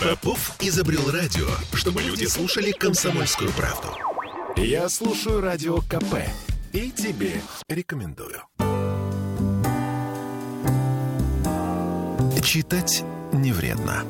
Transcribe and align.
Попов 0.00 0.56
изобрел 0.60 1.10
радио, 1.10 1.46
чтобы 1.74 2.00
люди 2.00 2.24
слушали 2.24 2.70
комсомольскую 2.72 3.50
правду. 3.52 3.88
Я 4.56 4.88
слушаю 4.88 5.42
радио 5.42 5.82
КП 5.82 6.24
и 6.72 6.90
тебе 6.90 7.42
рекомендую. 7.68 8.40
Читать 12.42 13.04
не 13.34 13.52
вредно. 13.52 14.04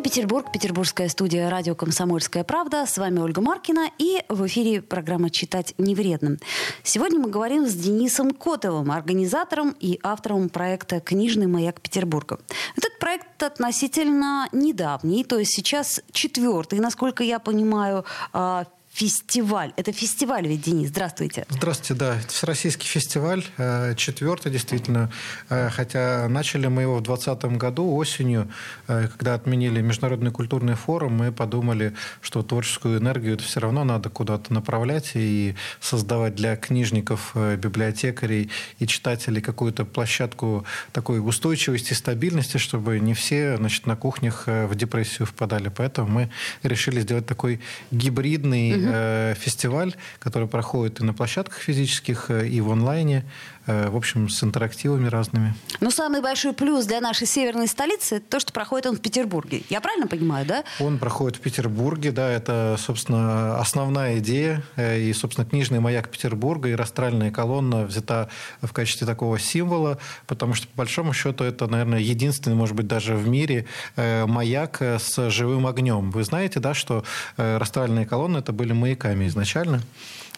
Петербург, 0.00 0.50
петербургская 0.52 1.08
студия 1.08 1.50
радио 1.50 1.74
«Комсомольская 1.74 2.44
правда». 2.44 2.86
С 2.86 2.98
вами 2.98 3.18
Ольга 3.20 3.40
Маркина 3.40 3.90
и 3.98 4.22
в 4.28 4.46
эфире 4.46 4.80
программа 4.80 5.30
«Читать 5.30 5.74
не 5.78 5.94
вредно». 5.94 6.38
Сегодня 6.82 7.18
мы 7.18 7.30
говорим 7.30 7.66
с 7.66 7.74
Денисом 7.74 8.30
Котовым, 8.32 8.90
организатором 8.90 9.74
и 9.80 9.98
автором 10.02 10.48
проекта 10.48 11.00
«Книжный 11.00 11.46
маяк 11.46 11.80
Петербурга». 11.80 12.40
Этот 12.76 12.98
проект 12.98 13.42
относительно 13.42 14.48
недавний, 14.52 15.24
то 15.24 15.38
есть 15.38 15.52
сейчас 15.54 16.00
четвертый, 16.12 16.78
насколько 16.80 17.22
я 17.24 17.38
понимаю, 17.38 18.04
а, 18.32 18.66
фестиваль. 18.92 19.72
Это 19.76 19.90
фестиваль 19.90 20.46
ведь, 20.46 20.62
Денис, 20.62 20.90
здравствуйте. 20.90 21.46
Здравствуйте, 21.48 21.94
да. 21.94 22.16
Это 22.18 22.28
всероссийский 22.28 22.86
фестиваль, 22.86 23.42
э, 23.56 23.94
четвертый 23.96 24.52
действительно. 24.52 25.10
Э, 25.48 25.70
хотя 25.70 26.28
начали 26.28 26.66
мы 26.66 26.82
его 26.82 26.96
в 26.96 27.02
2020 27.02 27.56
году 27.56 27.94
осенью, 27.94 28.50
э, 28.88 29.08
когда 29.08 29.34
отменили 29.34 29.80
Международный 29.80 30.30
культурный 30.30 30.74
форум, 30.74 31.14
мы 31.14 31.32
подумали, 31.32 31.94
что 32.20 32.42
творческую 32.42 32.98
энергию 32.98 33.34
это 33.34 33.44
все 33.44 33.60
равно 33.60 33.82
надо 33.84 34.10
куда-то 34.10 34.52
направлять 34.52 35.12
и 35.14 35.54
создавать 35.80 36.34
для 36.34 36.56
книжников, 36.56 37.34
библиотекарей 37.34 38.50
и 38.78 38.86
читателей 38.86 39.40
какую-то 39.40 39.86
площадку 39.86 40.66
такой 40.92 41.26
устойчивости, 41.26 41.94
стабильности, 41.94 42.58
чтобы 42.58 43.00
не 43.00 43.14
все 43.14 43.56
значит, 43.56 43.86
на 43.86 43.96
кухнях 43.96 44.46
в 44.46 44.74
депрессию 44.74 45.26
впадали. 45.26 45.72
Поэтому 45.74 46.08
мы 46.08 46.30
решили 46.62 47.00
сделать 47.00 47.26
такой 47.26 47.60
гибридный 47.90 48.81
угу. 48.84 49.40
фестиваль, 49.40 49.94
который 50.18 50.48
проходит 50.48 51.00
и 51.00 51.04
на 51.04 51.14
площадках 51.14 51.58
физических, 51.58 52.30
э, 52.30 52.48
и 52.48 52.60
в 52.60 52.70
онлайне, 52.70 53.24
э, 53.61 53.61
в 53.66 53.96
общем, 53.96 54.28
с 54.28 54.42
интерактивами 54.42 55.08
разными. 55.08 55.54
Но 55.80 55.90
самый 55.90 56.20
большой 56.20 56.52
плюс 56.52 56.86
для 56.86 57.00
нашей 57.00 57.26
северной 57.26 57.68
столицы– 57.68 58.20
то, 58.28 58.40
что 58.40 58.52
проходит 58.52 58.86
он 58.86 58.96
в 58.96 59.00
Петербурге. 59.00 59.62
Я 59.68 59.80
правильно 59.80 60.06
понимаю, 60.06 60.46
да? 60.46 60.64
Он 60.80 60.98
проходит 60.98 61.38
в 61.38 61.40
Петербурге, 61.40 62.12
да, 62.12 62.28
это, 62.30 62.76
собственно, 62.78 63.58
основная 63.58 64.18
идея. 64.18 64.62
И, 64.76 65.12
собственно, 65.12 65.46
книжный 65.46 65.80
маяк 65.80 66.08
Петербурга 66.08 66.68
и 66.68 66.74
растральная 66.74 67.30
колонна 67.30 67.84
взята 67.84 68.28
в 68.60 68.72
качестве 68.72 69.06
такого 69.06 69.38
символа, 69.38 69.98
потому 70.26 70.54
что, 70.54 70.66
по 70.68 70.78
большому 70.78 71.12
счету, 71.12 71.44
это, 71.44 71.66
наверное, 71.66 72.00
единственный, 72.00 72.54
может 72.54 72.74
быть, 72.74 72.86
даже 72.86 73.14
в 73.14 73.28
мире 73.28 73.66
маяк 73.96 74.80
с 74.82 75.30
живым 75.30 75.66
огнем. 75.66 76.10
Вы 76.10 76.24
знаете, 76.24 76.60
да, 76.60 76.74
что 76.74 77.04
растральные 77.36 78.06
колонны– 78.06 78.38
это 78.38 78.52
были 78.52 78.72
маяками 78.72 79.26
изначально. 79.28 79.80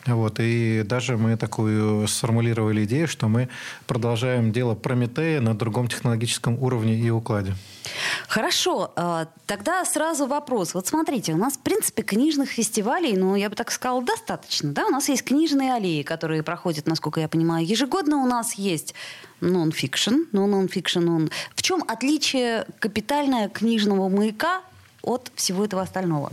Вот, 0.07 0.39
и 0.39 0.83
даже 0.85 1.17
мы 1.17 1.37
такую 1.37 2.07
сформулировали 2.09 2.85
идею, 2.85 3.09
что 3.09 3.29
мы 3.29 3.49
продолжаем 3.87 4.53
дело 4.53 4.75
Прометея 4.75 5.41
на 5.41 5.55
другом 5.57 5.89
технологическом 5.89 6.63
уровне 6.63 6.95
и 6.95 7.11
укладе. 7.11 7.55
Хорошо, 8.29 8.93
а, 8.97 9.29
тогда 9.47 9.85
сразу 9.85 10.27
вопрос. 10.27 10.75
Вот 10.75 10.87
смотрите, 10.87 11.33
у 11.33 11.37
нас, 11.37 11.55
в 11.55 11.61
принципе, 11.61 12.03
книжных 12.03 12.51
фестивалей, 12.51 13.17
ну, 13.17 13.35
я 13.35 13.49
бы 13.49 13.57
так 13.57 13.71
сказала, 13.71 14.03
достаточно. 14.03 14.73
Да? 14.73 14.87
У 14.87 14.91
нас 14.91 15.09
есть 15.09 15.25
книжные 15.25 15.73
аллеи, 15.73 16.03
которые 16.03 16.43
проходят, 16.43 16.87
насколько 16.87 17.21
я 17.21 17.29
понимаю, 17.29 17.67
ежегодно 17.67 18.19
у 18.19 18.27
нас 18.27 18.55
есть 18.55 18.95
нон-фикшн, 19.41 20.25
но 20.33 20.47
нон-фикшн 20.47 21.09
он... 21.09 21.31
В 21.55 21.63
чем 21.63 21.83
отличие 21.89 22.67
капитальное 22.79 23.49
книжного 23.49 24.09
маяка 24.09 24.61
от 25.03 25.31
всего 25.35 25.65
этого 25.65 25.83
остального? 25.83 26.31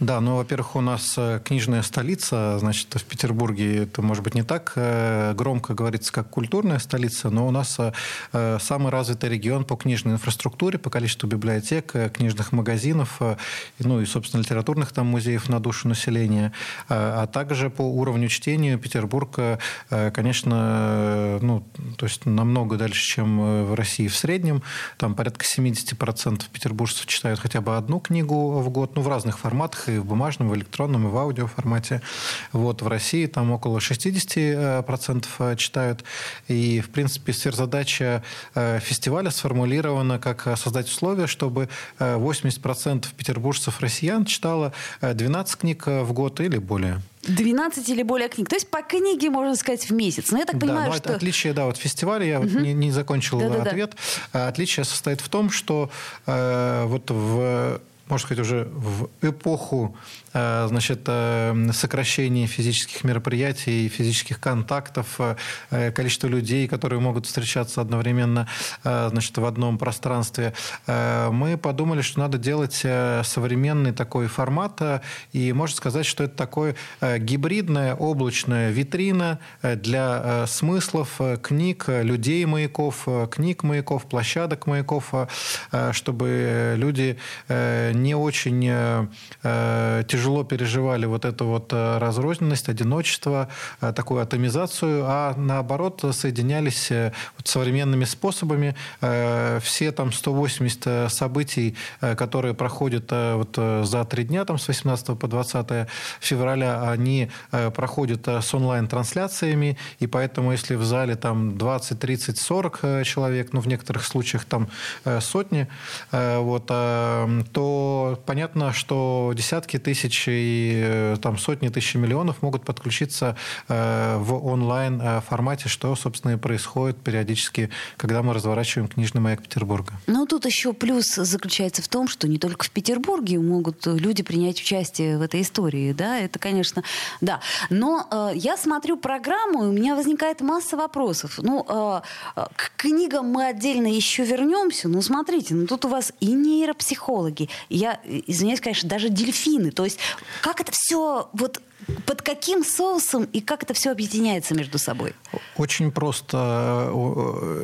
Да, 0.00 0.20
ну, 0.20 0.36
во-первых, 0.36 0.76
у 0.76 0.80
нас 0.80 1.14
э, 1.16 1.40
книжная 1.44 1.82
столица, 1.82 2.56
значит, 2.60 2.94
в 2.94 3.04
Петербурге 3.04 3.82
это, 3.82 4.00
может 4.00 4.22
быть, 4.22 4.36
не 4.36 4.44
так 4.44 4.74
э, 4.76 5.34
громко 5.34 5.74
говорится, 5.74 6.12
как 6.12 6.30
культурная 6.30 6.78
столица, 6.78 7.30
но 7.30 7.48
у 7.48 7.50
нас 7.50 7.78
э, 7.80 8.58
самый 8.60 8.92
развитый 8.92 9.28
регион 9.28 9.64
по 9.64 9.74
книжной 9.74 10.12
инфраструктуре, 10.12 10.78
по 10.78 10.88
количеству 10.88 11.28
библиотек, 11.28 11.94
книжных 12.12 12.52
магазинов, 12.52 13.20
ну 13.80 14.00
и, 14.00 14.06
собственно, 14.06 14.42
литературных 14.42 14.92
там 14.92 15.06
музеев 15.08 15.48
на 15.48 15.58
душу 15.58 15.88
населения, 15.88 16.52
а 16.88 17.26
также 17.26 17.68
по 17.68 17.82
уровню 17.82 18.28
чтения 18.28 18.78
Петербург, 18.78 19.36
конечно, 19.88 21.38
ну, 21.42 21.64
то 21.96 22.06
есть 22.06 22.24
намного 22.24 22.76
дальше, 22.76 23.02
чем 23.02 23.64
в 23.66 23.74
России 23.74 24.06
в 24.06 24.16
среднем, 24.16 24.62
там 24.96 25.14
порядка 25.14 25.44
70% 25.44 26.44
петербуржцев 26.52 27.06
читают 27.06 27.40
хотя 27.40 27.60
бы 27.60 27.76
одну 27.76 27.98
книгу 27.98 28.60
в 28.60 28.68
год, 28.70 28.94
ну, 28.94 29.02
в 29.02 29.08
разных 29.08 29.38
форматах, 29.38 29.87
и 29.92 29.98
в 29.98 30.04
бумажном, 30.04 30.48
и 30.48 30.50
в 30.52 30.56
электронном, 30.56 31.06
и 31.08 31.10
в 31.10 31.16
аудио 31.16 31.46
формате. 31.46 32.00
Вот 32.52 32.82
в 32.82 32.88
России 32.88 33.26
там 33.26 33.50
около 33.50 33.78
60% 33.78 35.26
э, 35.38 35.56
читают. 35.56 36.04
И, 36.48 36.80
в 36.80 36.90
принципе, 36.90 37.32
сверхзадача 37.32 38.22
э, 38.54 38.80
фестиваля 38.80 39.30
сформулирована 39.30 40.18
как 40.18 40.46
э, 40.46 40.56
создать 40.56 40.88
условия, 40.88 41.26
чтобы 41.26 41.68
80% 41.98 43.06
петербуржцев 43.16 43.80
россиян 43.80 44.24
читало 44.24 44.72
12 45.00 45.56
книг 45.56 45.86
в 45.86 46.12
год 46.12 46.40
или 46.40 46.58
более. 46.58 47.00
12 47.22 47.88
или 47.88 48.02
более 48.02 48.28
книг. 48.28 48.48
То 48.48 48.56
есть 48.56 48.70
по 48.70 48.82
книге, 48.82 49.30
можно 49.30 49.54
сказать, 49.56 49.88
в 49.88 49.92
месяц. 49.92 50.30
Но 50.30 50.38
я 50.38 50.44
так 50.44 50.60
понимаю, 50.60 50.90
да, 50.90 50.96
что... 50.96 51.14
Отличие, 51.14 51.52
да, 51.52 51.66
вот 51.66 51.76
фестиваля, 51.76 52.24
я 52.24 52.40
угу. 52.40 52.48
вот 52.48 52.60
не, 52.62 52.72
не 52.72 52.90
закончил 52.90 53.38
Да-да-да. 53.38 53.70
ответ. 53.70 53.96
Отличие 54.32 54.84
состоит 54.84 55.20
в 55.20 55.28
том, 55.28 55.50
что 55.50 55.90
э, 56.26 56.84
вот 56.86 57.10
в 57.10 57.80
можно 58.10 58.26
сказать, 58.26 58.44
уже 58.44 58.68
в 58.72 59.08
эпоху 59.22 59.96
Э, 60.38 60.66
значит, 60.68 61.00
э, 61.06 61.70
сокращение 61.72 62.46
физических 62.46 63.04
мероприятий, 63.04 63.88
физических 63.88 64.40
контактов, 64.40 65.20
э, 65.70 65.90
количество 65.92 66.28
людей, 66.28 66.68
которые 66.68 67.00
могут 67.00 67.26
встречаться 67.26 67.80
одновременно 67.80 68.48
значит, 68.82 69.36
в 69.38 69.44
одном 69.44 69.78
пространстве, 69.78 70.54
мы 70.86 71.58
подумали, 71.60 72.02
что 72.02 72.20
надо 72.20 72.38
делать 72.38 72.74
современный 72.74 73.92
такой 73.92 74.26
формат, 74.26 74.80
и 75.32 75.52
можно 75.52 75.76
сказать, 75.76 76.06
что 76.06 76.24
это 76.24 76.36
такое 76.36 76.74
гибридная 77.00 77.94
облачная 77.94 78.70
витрина 78.70 79.38
для 79.62 80.46
смыслов 80.46 81.20
книг, 81.42 81.84
людей 81.88 82.44
маяков, 82.44 83.06
книг 83.30 83.62
маяков, 83.62 84.04
площадок 84.06 84.66
маяков, 84.66 85.12
чтобы 85.92 86.74
люди 86.76 87.18
не 87.98 88.14
очень 88.14 88.62
тяжело 89.42 90.28
тяжело 90.28 90.44
переживали 90.44 91.06
вот 91.06 91.24
эту 91.24 91.46
вот 91.46 91.72
э, 91.72 91.98
разрозненность, 91.98 92.68
одиночество, 92.68 93.48
э, 93.80 93.92
такую 93.92 94.20
атомизацию, 94.20 95.04
а 95.06 95.34
наоборот 95.36 96.04
соединялись 96.12 96.90
э, 96.90 97.12
вот 97.36 97.48
современными 97.48 98.04
способами. 98.04 98.74
Все 99.60 99.92
там 99.92 100.12
180 100.12 101.10
событий, 101.10 101.76
которые 102.00 102.54
проходят 102.54 103.10
вот 103.10 103.56
за 103.56 104.04
три 104.04 104.24
дня, 104.24 104.44
там 104.44 104.58
с 104.58 104.68
18 104.68 105.18
по 105.18 105.28
20 105.28 105.88
февраля, 106.20 106.90
они 106.90 107.30
проходят 107.74 108.28
с 108.28 108.54
онлайн-трансляциями, 108.54 109.76
и 110.00 110.06
поэтому 110.06 110.52
если 110.52 110.76
в 110.76 110.84
зале 110.84 111.16
там 111.16 111.56
20, 111.56 111.98
30, 111.98 112.38
40 112.38 113.04
человек, 113.04 113.52
ну 113.52 113.60
в 113.60 113.66
некоторых 113.68 114.04
случаях 114.04 114.44
там 114.44 114.68
сотни, 115.20 115.66
вот, 116.12 116.66
то 116.66 117.87
понятно, 118.26 118.72
что 118.72 119.32
десятки 119.34 119.78
тысяч 119.78 120.24
и 120.28 120.82
э, 120.84 121.16
там 121.20 121.38
сотни 121.38 121.68
тысяч 121.68 121.94
миллионов 121.94 122.42
могут 122.42 122.64
подключиться 122.64 123.36
э, 123.68 124.16
в 124.18 124.46
онлайн 124.46 125.00
э, 125.00 125.20
формате, 125.20 125.68
что, 125.68 125.94
собственно, 125.96 126.32
и 126.32 126.36
происходит 126.36 126.98
периодически, 126.98 127.70
когда 127.96 128.22
мы 128.22 128.34
разворачиваем 128.34 128.88
книжный 128.88 129.20
маяк 129.20 129.42
Петербурга. 129.42 129.92
Ну, 130.06 130.26
тут 130.26 130.46
еще 130.46 130.72
плюс 130.72 131.14
заключается 131.14 131.82
в 131.82 131.88
том, 131.88 132.08
что 132.08 132.28
не 132.28 132.38
только 132.38 132.64
в 132.64 132.70
Петербурге 132.70 133.38
могут 133.38 133.86
люди 133.86 134.22
принять 134.22 134.60
участие 134.60 135.18
в 135.18 135.22
этой 135.22 135.42
истории, 135.42 135.92
да, 135.92 136.18
это, 136.18 136.38
конечно, 136.38 136.82
да. 137.20 137.40
Но 137.70 138.06
э, 138.10 138.32
я 138.34 138.56
смотрю 138.56 138.96
программу, 138.96 139.64
и 139.64 139.68
у 139.68 139.72
меня 139.72 139.94
возникает 139.94 140.40
масса 140.40 140.76
вопросов. 140.76 141.38
Ну, 141.42 141.64
э, 141.68 142.00
к 142.56 142.72
книгам 142.76 143.26
мы 143.26 143.46
отдельно 143.46 143.86
еще 143.86 144.24
вернемся, 144.24 144.88
но 144.88 145.02
смотрите, 145.02 145.54
ну 145.54 145.66
тут 145.66 145.84
у 145.84 145.88
вас 145.88 146.12
и 146.20 146.32
нейропсихологи, 146.32 147.48
я, 147.78 148.00
извиняюсь, 148.04 148.60
конечно, 148.60 148.88
даже 148.88 149.08
дельфины, 149.08 149.70
то 149.70 149.84
есть 149.84 149.98
как 150.42 150.60
это 150.60 150.72
все 150.74 151.28
вот 151.32 151.60
под 152.04 152.22
каким 152.22 152.64
соусом 152.64 153.24
и 153.24 153.40
как 153.40 153.62
это 153.62 153.72
все 153.72 153.90
объединяется 153.90 154.54
между 154.54 154.78
собой? 154.78 155.14
Очень 155.56 155.90
просто. 155.90 156.90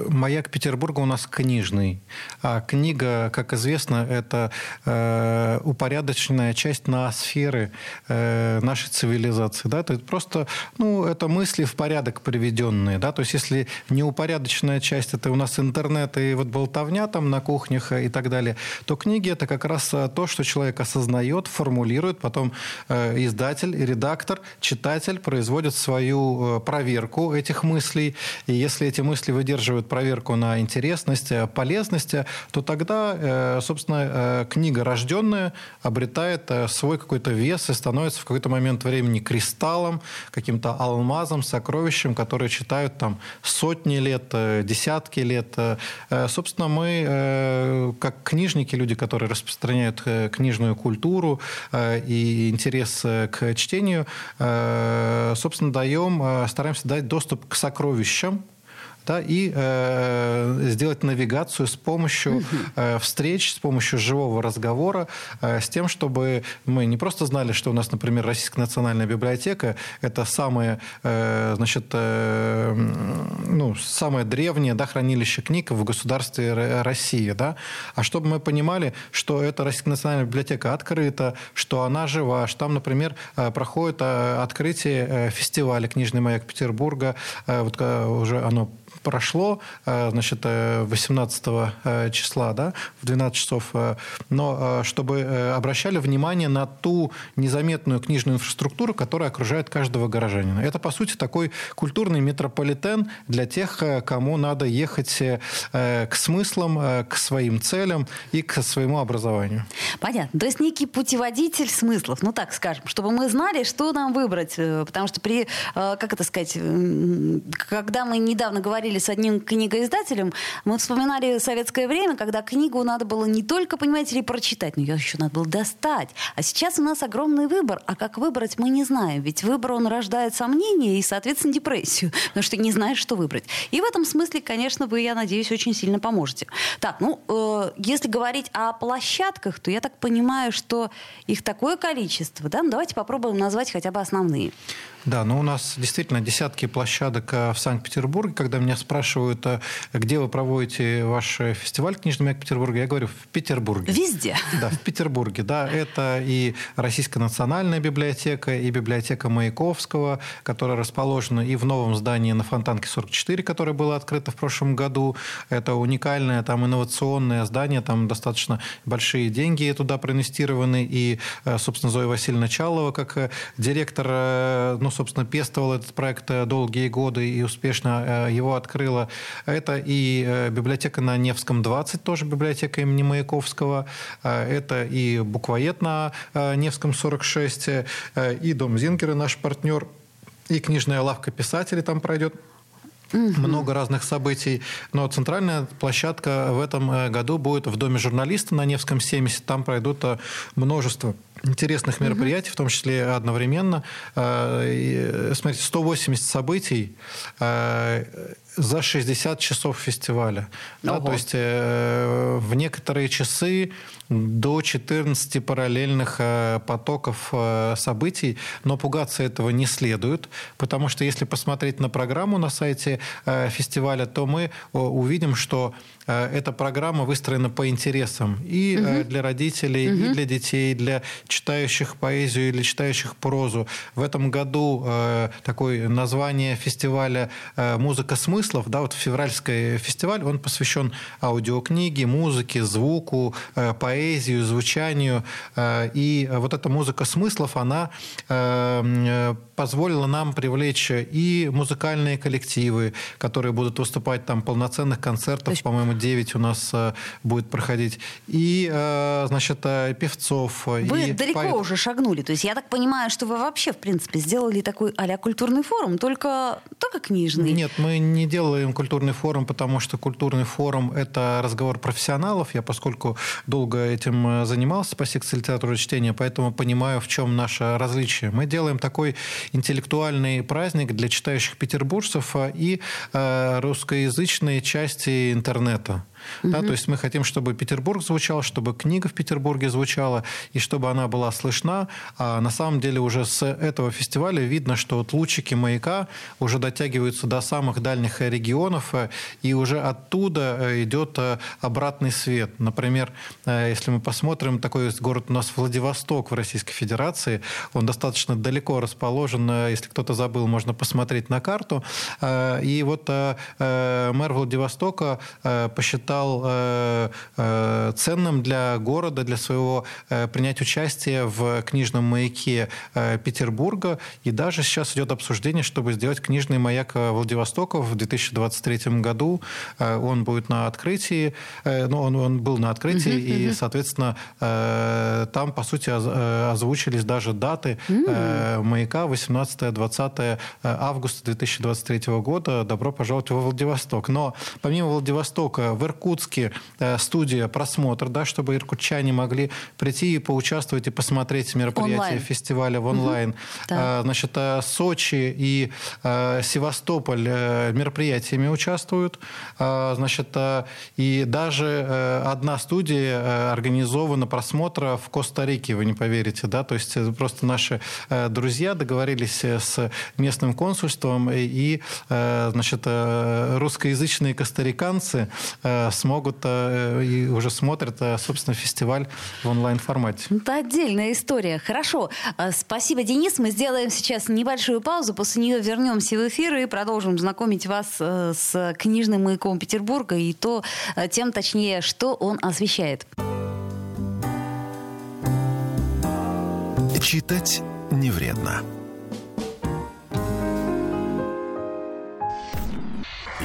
Маяк 0.09 0.51
Петербурга 0.51 1.01
у 1.01 1.07
нас 1.07 1.27
книжный. 1.27 2.01
А 2.43 2.61
книга, 2.61 3.31
как 3.31 3.53
известно, 3.53 4.07
это 4.09 4.51
э, 4.85 5.61
упорядоченная 5.65 6.55
часть 6.55 6.89
ноосферы 6.89 7.73
э, 8.09 8.61
нашей 8.63 8.89
цивилизации. 8.89 9.69
Да? 9.69 9.83
То 9.83 9.95
есть 9.95 10.07
просто 10.07 10.47
ну, 10.79 11.05
это 11.05 11.29
мысли 11.29 11.65
в 11.65 11.75
порядок 11.75 12.21
приведенные. 12.23 12.99
Да? 12.99 13.13
То 13.13 13.21
есть 13.21 13.35
если 13.35 13.67
неупорядоченная 13.91 14.81
часть 14.81 15.13
это 15.15 15.31
у 15.31 15.37
нас 15.37 15.59
интернет 15.59 16.17
и 16.17 16.35
вот 16.35 16.47
болтовня 16.47 17.09
там 17.09 17.31
на 17.31 17.41
кухнях 17.41 17.93
и 17.93 18.09
так 18.09 18.31
далее, 18.31 18.57
то 18.87 18.97
книги 18.97 19.31
это 19.31 19.47
как 19.47 19.65
раз 19.65 19.89
то, 19.89 20.27
что 20.27 20.45
человек 20.45 20.81
осознает, 20.81 21.47
формулирует, 21.47 22.21
потом 22.21 22.53
э, 22.89 23.23
издатель 23.25 23.75
и 23.75 23.85
редактор 23.85 24.04
редактор, 24.05 24.41
читатель 24.61 25.19
производит 25.19 25.75
свою 25.75 26.59
э, 26.59 26.61
проверку 26.61 27.33
этих 27.33 27.62
мыслей. 27.65 28.15
И 28.47 28.53
если 28.53 28.87
эти 28.87 29.01
мысли 29.01 29.33
выдерживают 29.33 29.89
проверку 29.89 30.37
на 30.37 30.61
интересность, 30.61 31.33
э, 31.33 31.47
полезность, 31.47 32.15
то 32.51 32.61
тогда, 32.61 33.17
э, 33.19 33.61
собственно, 33.62 34.47
книга 34.51 34.85
рожденная 34.85 35.55
обретает 35.83 36.51
свой 36.69 36.99
какой-то 36.99 37.31
вес 37.31 37.71
и 37.71 37.73
становится 37.73 38.21
в 38.21 38.25
какой-то 38.25 38.51
момент 38.51 38.85
времени 38.85 39.21
кристаллом, 39.21 40.03
каким-то 40.31 40.75
алмазом, 40.75 41.43
сокровищем, 41.43 42.15
которые 42.15 42.51
читают 42.51 42.99
там 42.99 43.19
сотни 43.43 43.97
лет, 43.97 44.35
десятки 44.67 45.21
лет. 45.21 45.56
Собственно, 46.29 46.69
мы, 46.69 47.95
как 48.01 48.23
книжники, 48.23 48.77
люди, 48.77 48.95
которые 48.95 49.31
распространяют 49.31 50.03
книжную 50.33 50.77
культуру 50.77 51.41
и 51.73 52.51
интерес 52.51 53.01
к 53.03 53.55
чтению, 53.55 53.94
Э, 54.38 55.35
собственно, 55.37 55.73
даем, 55.73 56.23
э, 56.23 56.49
стараемся 56.49 56.88
дать 56.88 57.06
доступ 57.06 57.46
к 57.49 57.55
сокровищам, 57.55 58.44
да, 59.06 59.21
и 59.21 59.53
э, 59.55 60.69
сделать 60.71 61.03
навигацию 61.03 61.67
с 61.67 61.77
помощью 61.77 62.43
э, 62.77 62.99
встреч, 62.99 63.53
с 63.53 63.59
помощью 63.59 63.99
живого 63.99 64.43
разговора, 64.43 65.09
э, 65.41 65.61
с 65.61 65.69
тем, 65.69 65.89
чтобы 65.89 66.43
мы 66.67 66.87
не 66.87 66.97
просто 66.97 67.27
знали, 67.27 67.53
что 67.53 67.71
у 67.71 67.73
нас, 67.73 67.93
например, 67.93 68.27
Российская 68.27 68.61
национальная 68.61 69.06
библиотека– 69.06 69.77
это 70.01 70.25
самое, 70.25 70.81
э, 71.03 71.55
значит, 71.56 71.87
э, 71.93 72.75
ну, 73.47 73.75
самое 73.75 74.25
древнее 74.25 74.75
да, 74.75 74.87
хранилище 74.87 75.43
книг 75.43 75.71
в 75.71 75.85
государстве 75.85 76.83
России, 76.83 77.33
да, 77.33 77.56
а 77.95 78.03
чтобы 78.03 78.29
мы 78.29 78.41
понимали, 78.41 78.95
что 79.11 79.43
эта 79.43 79.65
Российская 79.65 79.91
национальная 79.91 80.27
библиотека 80.27 80.75
открыта, 80.75 81.35
что 81.55 81.83
она 81.83 82.06
жива, 82.06 82.47
что 82.47 82.65
там, 82.65 82.75
например, 82.75 83.15
э, 83.37 83.51
проходит 83.51 84.01
э, 84.01 84.43
открытие 84.43 85.06
э, 85.09 85.31
фестиваля 85.31 85.87
«Книжный 85.87 86.23
маяк 86.23 86.47
Петербурга», 86.47 87.15
вот 87.47 87.81
уже 87.81 88.43
оно 88.43 88.71
прошло, 89.05 89.61
э, 89.87 90.11
значит, 90.11 90.41
18 90.45 91.47
э, 91.47 91.71
э, 91.85 92.11
числа, 92.11 92.53
да, 92.55 92.73
в 93.01 93.06
12 93.06 93.37
часов, 93.37 93.73
но 94.31 94.83
чтобы 94.83 95.53
обращали 95.55 95.99
внимание 95.99 96.49
на 96.49 96.67
ту 96.67 97.12
незаметную 97.37 98.01
книжную 98.01 98.37
инфраструктуру, 98.37 98.95
которая 98.95 99.29
окружает 99.29 99.69
каждого 99.69 100.09
горожанина. 100.09 100.61
Это, 100.61 100.79
по 100.79 100.91
сути, 100.91 101.15
такой 101.15 101.53
культурный 101.75 102.21
метрополитен 102.21 103.11
для 103.29 103.47
тех, 103.47 103.83
кому 104.05 104.37
надо 104.37 104.65
ехать 104.65 105.23
к 105.73 106.15
смыслам, 106.15 107.05
к 107.05 107.17
своим 107.17 107.61
целям 107.61 108.06
и 108.33 108.43
к 108.43 108.62
своему 108.62 108.99
образованию. 108.99 109.65
Понятно. 110.01 110.41
То 110.41 110.47
есть 110.47 110.61
некий 110.61 110.87
путеводитель 110.87 111.69
смыслов, 111.69 112.23
ну 112.23 112.33
так 112.33 112.53
скажем, 112.53 112.87
чтобы 112.87 113.11
мы 113.11 113.29
знали, 113.29 113.65
что 113.65 113.93
нам 113.93 114.15
выбрать. 114.15 114.55
Потому 114.56 115.09
что 115.09 115.21
при, 115.21 115.47
как 115.75 116.12
это 116.12 116.25
сказать, 116.25 116.55
когда 117.69 118.05
мы 118.06 118.19
недавно 118.19 118.61
говорили 118.61 118.94
говорили 118.94 118.99
с 118.99 119.08
одним 119.08 119.41
книгоиздателем, 119.41 120.32
мы 120.64 120.79
вспоминали 120.79 121.38
советское 121.38 121.88
время, 121.88 122.17
когда 122.17 122.43
книгу 122.43 122.82
надо 122.82 123.05
было 123.05 123.25
не 123.25 123.43
только, 123.43 123.76
понимаете 123.76 124.17
ли, 124.17 124.23
прочитать, 124.23 124.76
но 124.76 124.82
ее 124.82 124.94
еще 124.94 125.19
надо 125.19 125.35
было 125.35 125.46
достать. 125.46 126.11
А 126.37 126.43
сейчас 126.43 126.79
у 126.79 126.82
нас 126.82 127.02
огромный 127.02 127.46
выбор, 127.46 127.81
а 127.87 127.96
как 127.96 128.19
выбрать, 128.19 128.58
мы 128.58 128.69
не 128.69 128.85
знаем. 128.85 129.23
Ведь 129.23 129.43
выбор, 129.43 129.73
он 129.73 129.87
рождает 129.87 130.35
сомнения 130.35 130.99
и, 130.99 131.02
соответственно, 131.02 131.52
депрессию, 131.52 132.12
потому 132.29 132.43
что 132.43 132.56
не 132.56 132.73
знаешь, 132.73 132.99
что 132.99 133.17
выбрать. 133.17 133.44
И 133.73 133.81
в 133.81 133.85
этом 133.85 134.05
смысле, 134.05 134.41
конечно, 134.41 134.87
вы, 134.87 135.00
я 135.00 135.14
надеюсь, 135.14 135.50
очень 135.52 135.75
сильно 135.75 135.99
поможете. 135.99 136.46
Так, 136.81 137.00
ну, 137.00 137.20
э, 137.29 137.73
если 137.76 138.08
говорить 138.08 138.46
о 138.52 138.73
площадках, 138.73 139.58
то 139.58 139.70
я 139.70 139.81
так 139.81 139.96
понимаю, 139.99 140.52
что 140.52 140.91
их 141.26 141.43
такое 141.43 141.76
количество, 141.76 142.49
да? 142.49 142.62
Ну, 142.62 142.70
давайте 142.70 142.94
попробуем 142.94 143.38
назвать 143.38 143.73
хотя 143.73 143.91
бы 143.91 144.00
основные. 144.00 144.52
Да, 145.06 145.23
ну 145.25 145.39
у 145.39 145.43
нас 145.43 145.75
действительно 145.77 146.23
десятки 146.23 146.65
площадок 146.65 147.29
э, 147.35 147.53
в 147.53 147.59
Санкт-Петербурге. 147.59 148.33
Когда 148.33 148.59
меня 148.59 148.75
спрашивают, 148.75 149.45
э, 149.45 149.61
где 149.93 150.19
вы 150.19 150.29
проводите 150.29 151.05
ваш 151.05 151.41
фестиваль 151.55 151.97
«Книжный 151.97 152.25
маяк 152.25 152.41
Петербурга», 152.41 152.79
я 152.79 152.87
говорю, 152.87 153.09
в 153.09 153.29
Петербурге. 153.29 153.93
Везде? 153.93 154.35
Да, 154.62 154.71
в 154.71 154.81
Петербурге. 154.81 155.43
Да, 155.43 155.69
это 155.69 156.23
и 156.23 156.55
Российская 156.77 157.21
национальная 157.21 157.81
библиотека, 157.81 158.56
и 158.56 158.71
библиотека 158.71 159.29
Маяковского, 159.29 160.21
которая 160.43 160.79
расположена 160.79 161.41
и 161.41 161.55
в 161.56 161.67
новом 161.67 161.95
здании 161.95 162.33
на 162.33 162.45
Фонтанке 162.45 162.89
44, 162.89 163.43
которое 163.43 163.75
было 163.75 163.97
открыто 163.97 164.31
в 164.31 164.37
прошлом 164.37 164.75
году. 164.75 165.17
Это 165.51 165.75
уникальное, 165.75 166.43
там, 166.43 166.65
инновационное 166.65 167.45
здание, 167.45 167.83
там 167.83 168.09
достаточно 168.09 168.61
большие 168.87 169.29
деньги 169.29 169.71
туда 169.77 169.99
проинвестированы. 169.99 170.89
И, 170.91 171.19
э, 171.45 171.59
собственно, 171.59 171.91
Зоя 171.91 172.06
Васильевна 172.06 172.49
Чалова, 172.49 172.91
как 172.93 173.31
директор, 173.59 174.06
ну, 174.81 174.91
собственно, 174.94 175.26
пестовал 175.26 175.75
этот 175.75 175.93
проект 175.94 176.31
э, 176.31 176.46
долгие 176.46 176.88
годы 176.88 177.29
и 177.29 177.43
успешно 177.43 178.26
э, 178.29 178.32
его 178.32 178.55
открыла. 178.55 179.08
Это 179.46 179.76
и 179.76 180.25
э, 180.26 180.50
библиотека 180.50 181.00
на 181.00 181.17
Невском 181.17 181.62
20, 181.62 182.02
тоже 182.02 182.25
библиотека 182.25 182.81
имени 182.81 183.02
Маяковского. 183.02 183.87
Это 184.23 184.85
и 184.85 185.20
буквоед 185.20 185.82
на 185.82 186.12
Невском 186.35 186.94
46, 186.94 187.69
и 188.43 188.52
Дом 188.52 188.79
Зингера, 188.79 189.14
наш 189.14 189.37
партнер, 189.37 189.87
и 190.49 190.61
книжная 190.61 191.00
лавка 191.00 191.31
писателей 191.31 191.82
там 191.82 192.00
пройдет 192.00 192.35
много 193.15 193.75
разных 193.75 194.05
событий. 194.05 194.61
Но 194.93 195.07
центральная 195.09 195.67
площадка 195.81 196.49
в 196.51 196.61
этом 196.61 197.11
году 197.11 197.39
будет 197.39 197.67
в 197.67 197.77
Доме 197.77 197.99
журналиста 197.99 198.55
на 198.55 198.65
Невском 198.65 199.01
70. 199.01 199.45
Там 199.45 199.65
пройдут 199.65 200.05
множество 200.57 201.15
интересных 201.43 202.01
мероприятий, 202.01 202.51
в 202.51 202.57
том 202.57 202.69
числе 202.69 203.05
одновременно. 203.05 203.83
Э, 204.15 205.33
смотрите, 205.35 205.65
180 205.65 206.25
событий 206.25 206.97
э, 207.41 208.05
за 208.56 208.83
60 208.83 209.39
часов 209.39 209.79
фестиваля. 209.79 210.49
Да, 210.83 211.01
то 211.01 211.12
есть 211.12 211.31
э, 211.33 212.39
в 212.41 212.55
некоторые 212.55 213.09
часы 213.09 213.73
до 214.09 214.61
14 214.61 215.45
параллельных 215.45 216.17
э, 216.19 216.61
потоков 216.67 217.31
э, 217.33 217.75
событий, 217.77 218.39
но 218.65 218.77
пугаться 218.77 219.23
этого 219.23 219.51
не 219.51 219.67
следует, 219.67 220.29
потому 220.56 220.89
что 220.89 221.05
если 221.05 221.25
посмотреть 221.25 221.81
на 221.81 221.89
программу 221.89 222.39
на 222.39 222.51
сайте 222.51 223.01
э, 223.27 223.49
фестиваля, 223.51 224.06
то 224.06 224.27
мы 224.27 224.43
э, 224.43 224.79
увидим, 224.79 225.35
что 225.35 225.75
Э, 226.06 226.27
эта 226.27 226.53
программа 226.53 227.05
выстроена 227.05 227.51
по 227.51 227.69
интересам 227.69 228.39
и 228.44 228.79
угу. 228.79 229.08
для 229.08 229.23
родителей, 229.23 229.93
угу. 229.93 230.05
и 230.05 230.08
для 230.11 230.25
детей, 230.25 230.75
для 230.75 231.03
читающих 231.29 231.96
поэзию 231.96 232.49
или 232.51 232.63
читающих 232.63 233.17
прозу. 233.17 233.67
В 233.94 234.03
этом 234.03 234.31
году 234.31 234.84
э, 234.87 235.31
такое 235.43 235.89
название 235.89 236.56
фестиваля 236.56 237.31
э, 237.56 237.79
«Музыка 237.79 238.17
смыслов», 238.44 238.69
да, 238.69 238.81
вот 238.81 238.93
февральский 238.93 239.79
фестиваль, 239.79 240.22
он 240.22 240.39
посвящен 240.39 240.93
аудиокниге, 241.22 242.06
музыке, 242.06 242.63
звуку, 242.63 243.34
э, 243.56 243.74
поэзию, 243.74 244.44
звучанию. 244.44 245.24
Э, 245.56 245.91
и 245.94 246.29
вот 246.31 246.55
эта 246.55 246.69
музыка 246.69 247.05
смыслов, 247.05 247.56
она 247.56 247.91
э, 248.29 249.34
позволила 249.56 250.06
нам 250.06 250.32
привлечь 250.32 250.91
и 250.91 251.51
музыкальные 251.53 252.19
коллективы, 252.19 252.93
которые 253.19 253.53
будут 253.53 253.79
выступать 253.79 254.27
там 254.27 254.43
полноценных 254.43 255.01
концертов, 255.01 255.63
по-моему, 255.63 255.94
9 255.94 256.34
у 256.34 256.39
нас 256.39 256.74
будет 257.22 257.48
проходить. 257.51 258.01
И, 258.27 258.69
значит, 259.29 259.60
певцов. 259.60 260.67
Вы 260.67 261.10
и 261.10 261.13
далеко 261.13 261.41
поэт... 261.41 261.55
уже 261.55 261.77
шагнули. 261.77 262.22
То 262.22 262.32
есть 262.32 262.44
я 262.44 262.55
так 262.55 262.69
понимаю, 262.69 263.10
что 263.10 263.27
вы 263.27 263.39
вообще, 263.39 263.72
в 263.72 263.77
принципе, 263.77 264.19
сделали 264.19 264.60
такой 264.60 264.93
а 264.96 265.17
культурный 265.19 265.63
форум, 265.63 265.98
только, 265.98 266.60
только 266.79 266.98
книжный. 266.98 267.53
Нет, 267.53 267.70
мы 267.79 267.98
не 267.98 268.27
делаем 268.34 268.72
культурный 268.72 269.12
форум, 269.12 269.46
потому 269.46 269.79
что 269.79 269.96
культурный 269.96 270.43
форум– 270.43 270.91
это 270.96 271.41
разговор 271.44 271.79
профессионалов. 271.79 272.53
Я, 272.53 272.62
поскольку 272.62 273.17
долго 273.46 273.79
этим 273.79 274.44
занимался 274.44 274.96
по 274.96 275.06
секции 275.06 275.36
литературы 275.36 275.76
чтения, 275.76 276.12
поэтому 276.12 276.53
понимаю, 276.53 277.00
в 277.00 277.06
чем 277.06 277.36
наше 277.36 277.79
различие. 277.79 278.32
Мы 278.32 278.46
делаем 278.46 278.81
такой 278.81 279.14
интеллектуальный 279.53 280.43
праздник 280.43 280.94
для 280.94 281.08
читающих 281.08 281.56
петербуржцев 281.56 282.34
и 282.34 282.81
русскоязычной 283.12 284.60
части 284.62 285.32
интернета. 285.32 286.05
Угу. 286.43 286.53
Да, 286.53 286.61
то 286.63 286.73
есть 286.73 286.89
мы 286.89 286.97
хотим, 286.97 287.25
чтобы 287.25 287.55
Петербург 287.55 288.03
звучал, 288.03 288.43
чтобы 288.43 288.75
книга 288.75 289.09
в 289.09 289.13
Петербурге 289.15 289.71
звучала, 289.71 290.25
и 290.53 290.59
чтобы 290.59 290.91
она 290.91 291.09
была 291.09 291.33
слышна. 291.33 291.89
А 292.19 292.41
на 292.41 292.51
самом 292.51 292.81
деле 292.81 293.01
уже 293.01 293.25
с 293.25 293.43
этого 293.43 293.91
фестиваля 293.91 294.43
видно, 294.43 294.77
что 294.77 294.99
вот 294.99 295.13
лучики 295.13 295.55
маяка 295.55 296.09
уже 296.41 296.59
дотягиваются 296.59 297.27
до 297.27 297.41
самых 297.41 297.81
дальних 297.81 298.21
регионов, 298.21 298.95
э, 298.95 299.09
и 299.43 299.55
уже 299.55 299.81
оттуда 299.81 300.57
э, 300.61 300.83
идет 300.83 301.19
э, 301.19 301.39
обратный 301.61 302.11
свет. 302.11 302.59
Например, 302.59 303.13
если 303.47 303.91
мы 303.91 304.01
посмотрим, 304.01 304.59
такой 304.59 304.91
город 305.01 305.25
у 305.29 305.33
нас 305.33 305.53
Владивосток 305.57 306.31
в 306.31 306.35
Российской 306.35 306.73
Федерации, 306.73 307.41
он 307.73 307.87
достаточно 307.87 308.37
далеко 308.37 308.81
расположен, 308.81 309.51
если 309.69 309.89
кто-то 309.89 310.15
забыл, 310.15 310.47
можно 310.47 310.75
посмотреть 310.75 311.31
на 311.31 311.41
карту. 311.41 311.83
И 312.23 312.83
вот 312.85 313.09
мэр 313.09 314.33
Владивостока 314.33 315.19
посчитал 315.43 316.14
ценным 317.97 318.43
для 318.43 318.79
города, 318.79 319.25
для 319.25 319.37
своего 319.37 319.85
принять 320.09 320.61
участие 320.61 321.27
в 321.27 321.63
книжном 321.63 322.05
маяке 322.05 322.69
Петербурга. 323.25 323.99
И 324.23 324.31
даже 324.31 324.63
сейчас 324.63 324.94
идет 324.94 325.13
обсуждение, 325.13 325.63
чтобы 325.63 325.93
сделать 325.93 326.21
книжный 326.21 326.59
маяк 326.59 326.93
Владивостока 326.94 327.81
в 327.81 327.94
2023 327.94 329.01
году. 329.01 329.41
Он 329.79 330.25
будет 330.25 330.49
на 330.49 330.67
открытии, 330.67 331.35
ну, 331.65 332.03
он, 332.03 332.17
он 332.17 332.43
был 332.43 332.59
на 332.59 332.71
открытии, 332.71 333.13
uh-huh, 333.13 333.21
и, 333.21 333.47
uh-huh. 333.49 333.55
соответственно, 333.55 334.17
там, 335.33 335.53
по 335.53 335.63
сути, 335.63 335.91
озвучились 335.91 337.05
даже 337.05 337.33
даты 337.33 337.79
uh-huh. 337.89 338.63
маяка 338.63 339.05
18-20 339.05 340.39
августа 340.63 341.25
2023 341.25 342.15
года. 342.21 342.65
Добро 342.65 342.93
пожаловать 342.93 343.31
во 343.31 343.41
Владивосток. 343.41 344.09
Но 344.09 344.35
помимо 344.63 344.89
Владивостока, 344.89 345.75
в 345.75 345.85
Иркутске 346.05 346.53
студия 346.99 347.49
«Просмотр», 347.49 348.11
да, 348.11 348.27
чтобы 348.27 348.56
иркутчане 348.56 349.13
могли 349.13 349.51
прийти 349.79 350.17
и 350.17 350.19
поучаствовать 350.19 350.87
и 350.87 350.91
посмотреть 350.91 351.55
мероприятие 351.55 351.96
онлайн. 351.96 352.20
фестиваля 352.20 352.81
в 352.81 352.87
онлайн. 352.87 353.31
Угу. 353.31 353.37
Да. 353.69 354.03
Значит, 354.03 354.37
Сочи 354.63 355.34
и 355.37 355.73
Севастополь 356.03 357.23
мероприятиями 357.23 358.49
участвуют. 358.49 359.19
Значит, 359.58 360.37
и 360.96 361.25
даже 361.27 362.23
одна 362.27 362.58
студия 362.58 363.53
организована 363.53 364.27
просмотра 364.27 364.99
в 364.99 365.08
Коста-Рике, 365.08 365.75
вы 365.75 365.87
не 365.87 365.94
поверите, 365.94 366.46
да, 366.46 366.65
то 366.65 366.75
есть 366.75 366.99
просто 367.17 367.46
наши 367.46 367.81
друзья 368.29 368.75
договорились 368.75 369.43
с 369.43 369.91
местным 370.19 370.53
консульством 370.53 371.31
и, 371.32 371.81
значит, 372.08 372.82
русскоязычные 372.84 374.34
костариканцы 374.34 375.29
смогут 375.94 376.44
и 376.44 377.29
уже 377.32 377.51
смотрят, 377.51 377.98
собственно, 378.20 378.55
фестиваль 378.55 379.06
в 379.43 379.48
онлайн-формате. 379.48 380.27
Это 380.31 380.56
отдельная 380.56 381.13
история. 381.13 381.58
Хорошо. 381.58 382.10
Спасибо, 382.53 383.03
Денис. 383.03 383.39
Мы 383.39 383.51
сделаем 383.51 383.91
сейчас 383.91 384.29
небольшую 384.29 384.81
паузу, 384.81 385.15
после 385.15 385.43
нее 385.43 385.60
вернемся 385.60 386.17
в 386.17 386.29
эфир 386.29 386.55
и 386.56 386.67
продолжим 386.67 387.19
знакомить 387.19 387.67
вас 387.67 387.96
с 387.98 388.74
книжным 388.79 389.24
маяком 389.24 389.58
Петербурга 389.58 390.17
и 390.17 390.32
то, 390.32 390.63
тем 391.10 391.32
точнее, 391.32 391.81
что 391.81 392.15
он 392.15 392.39
освещает. 392.43 393.06
Читать 397.01 397.63
не 397.91 398.10
вредно. 398.10 398.63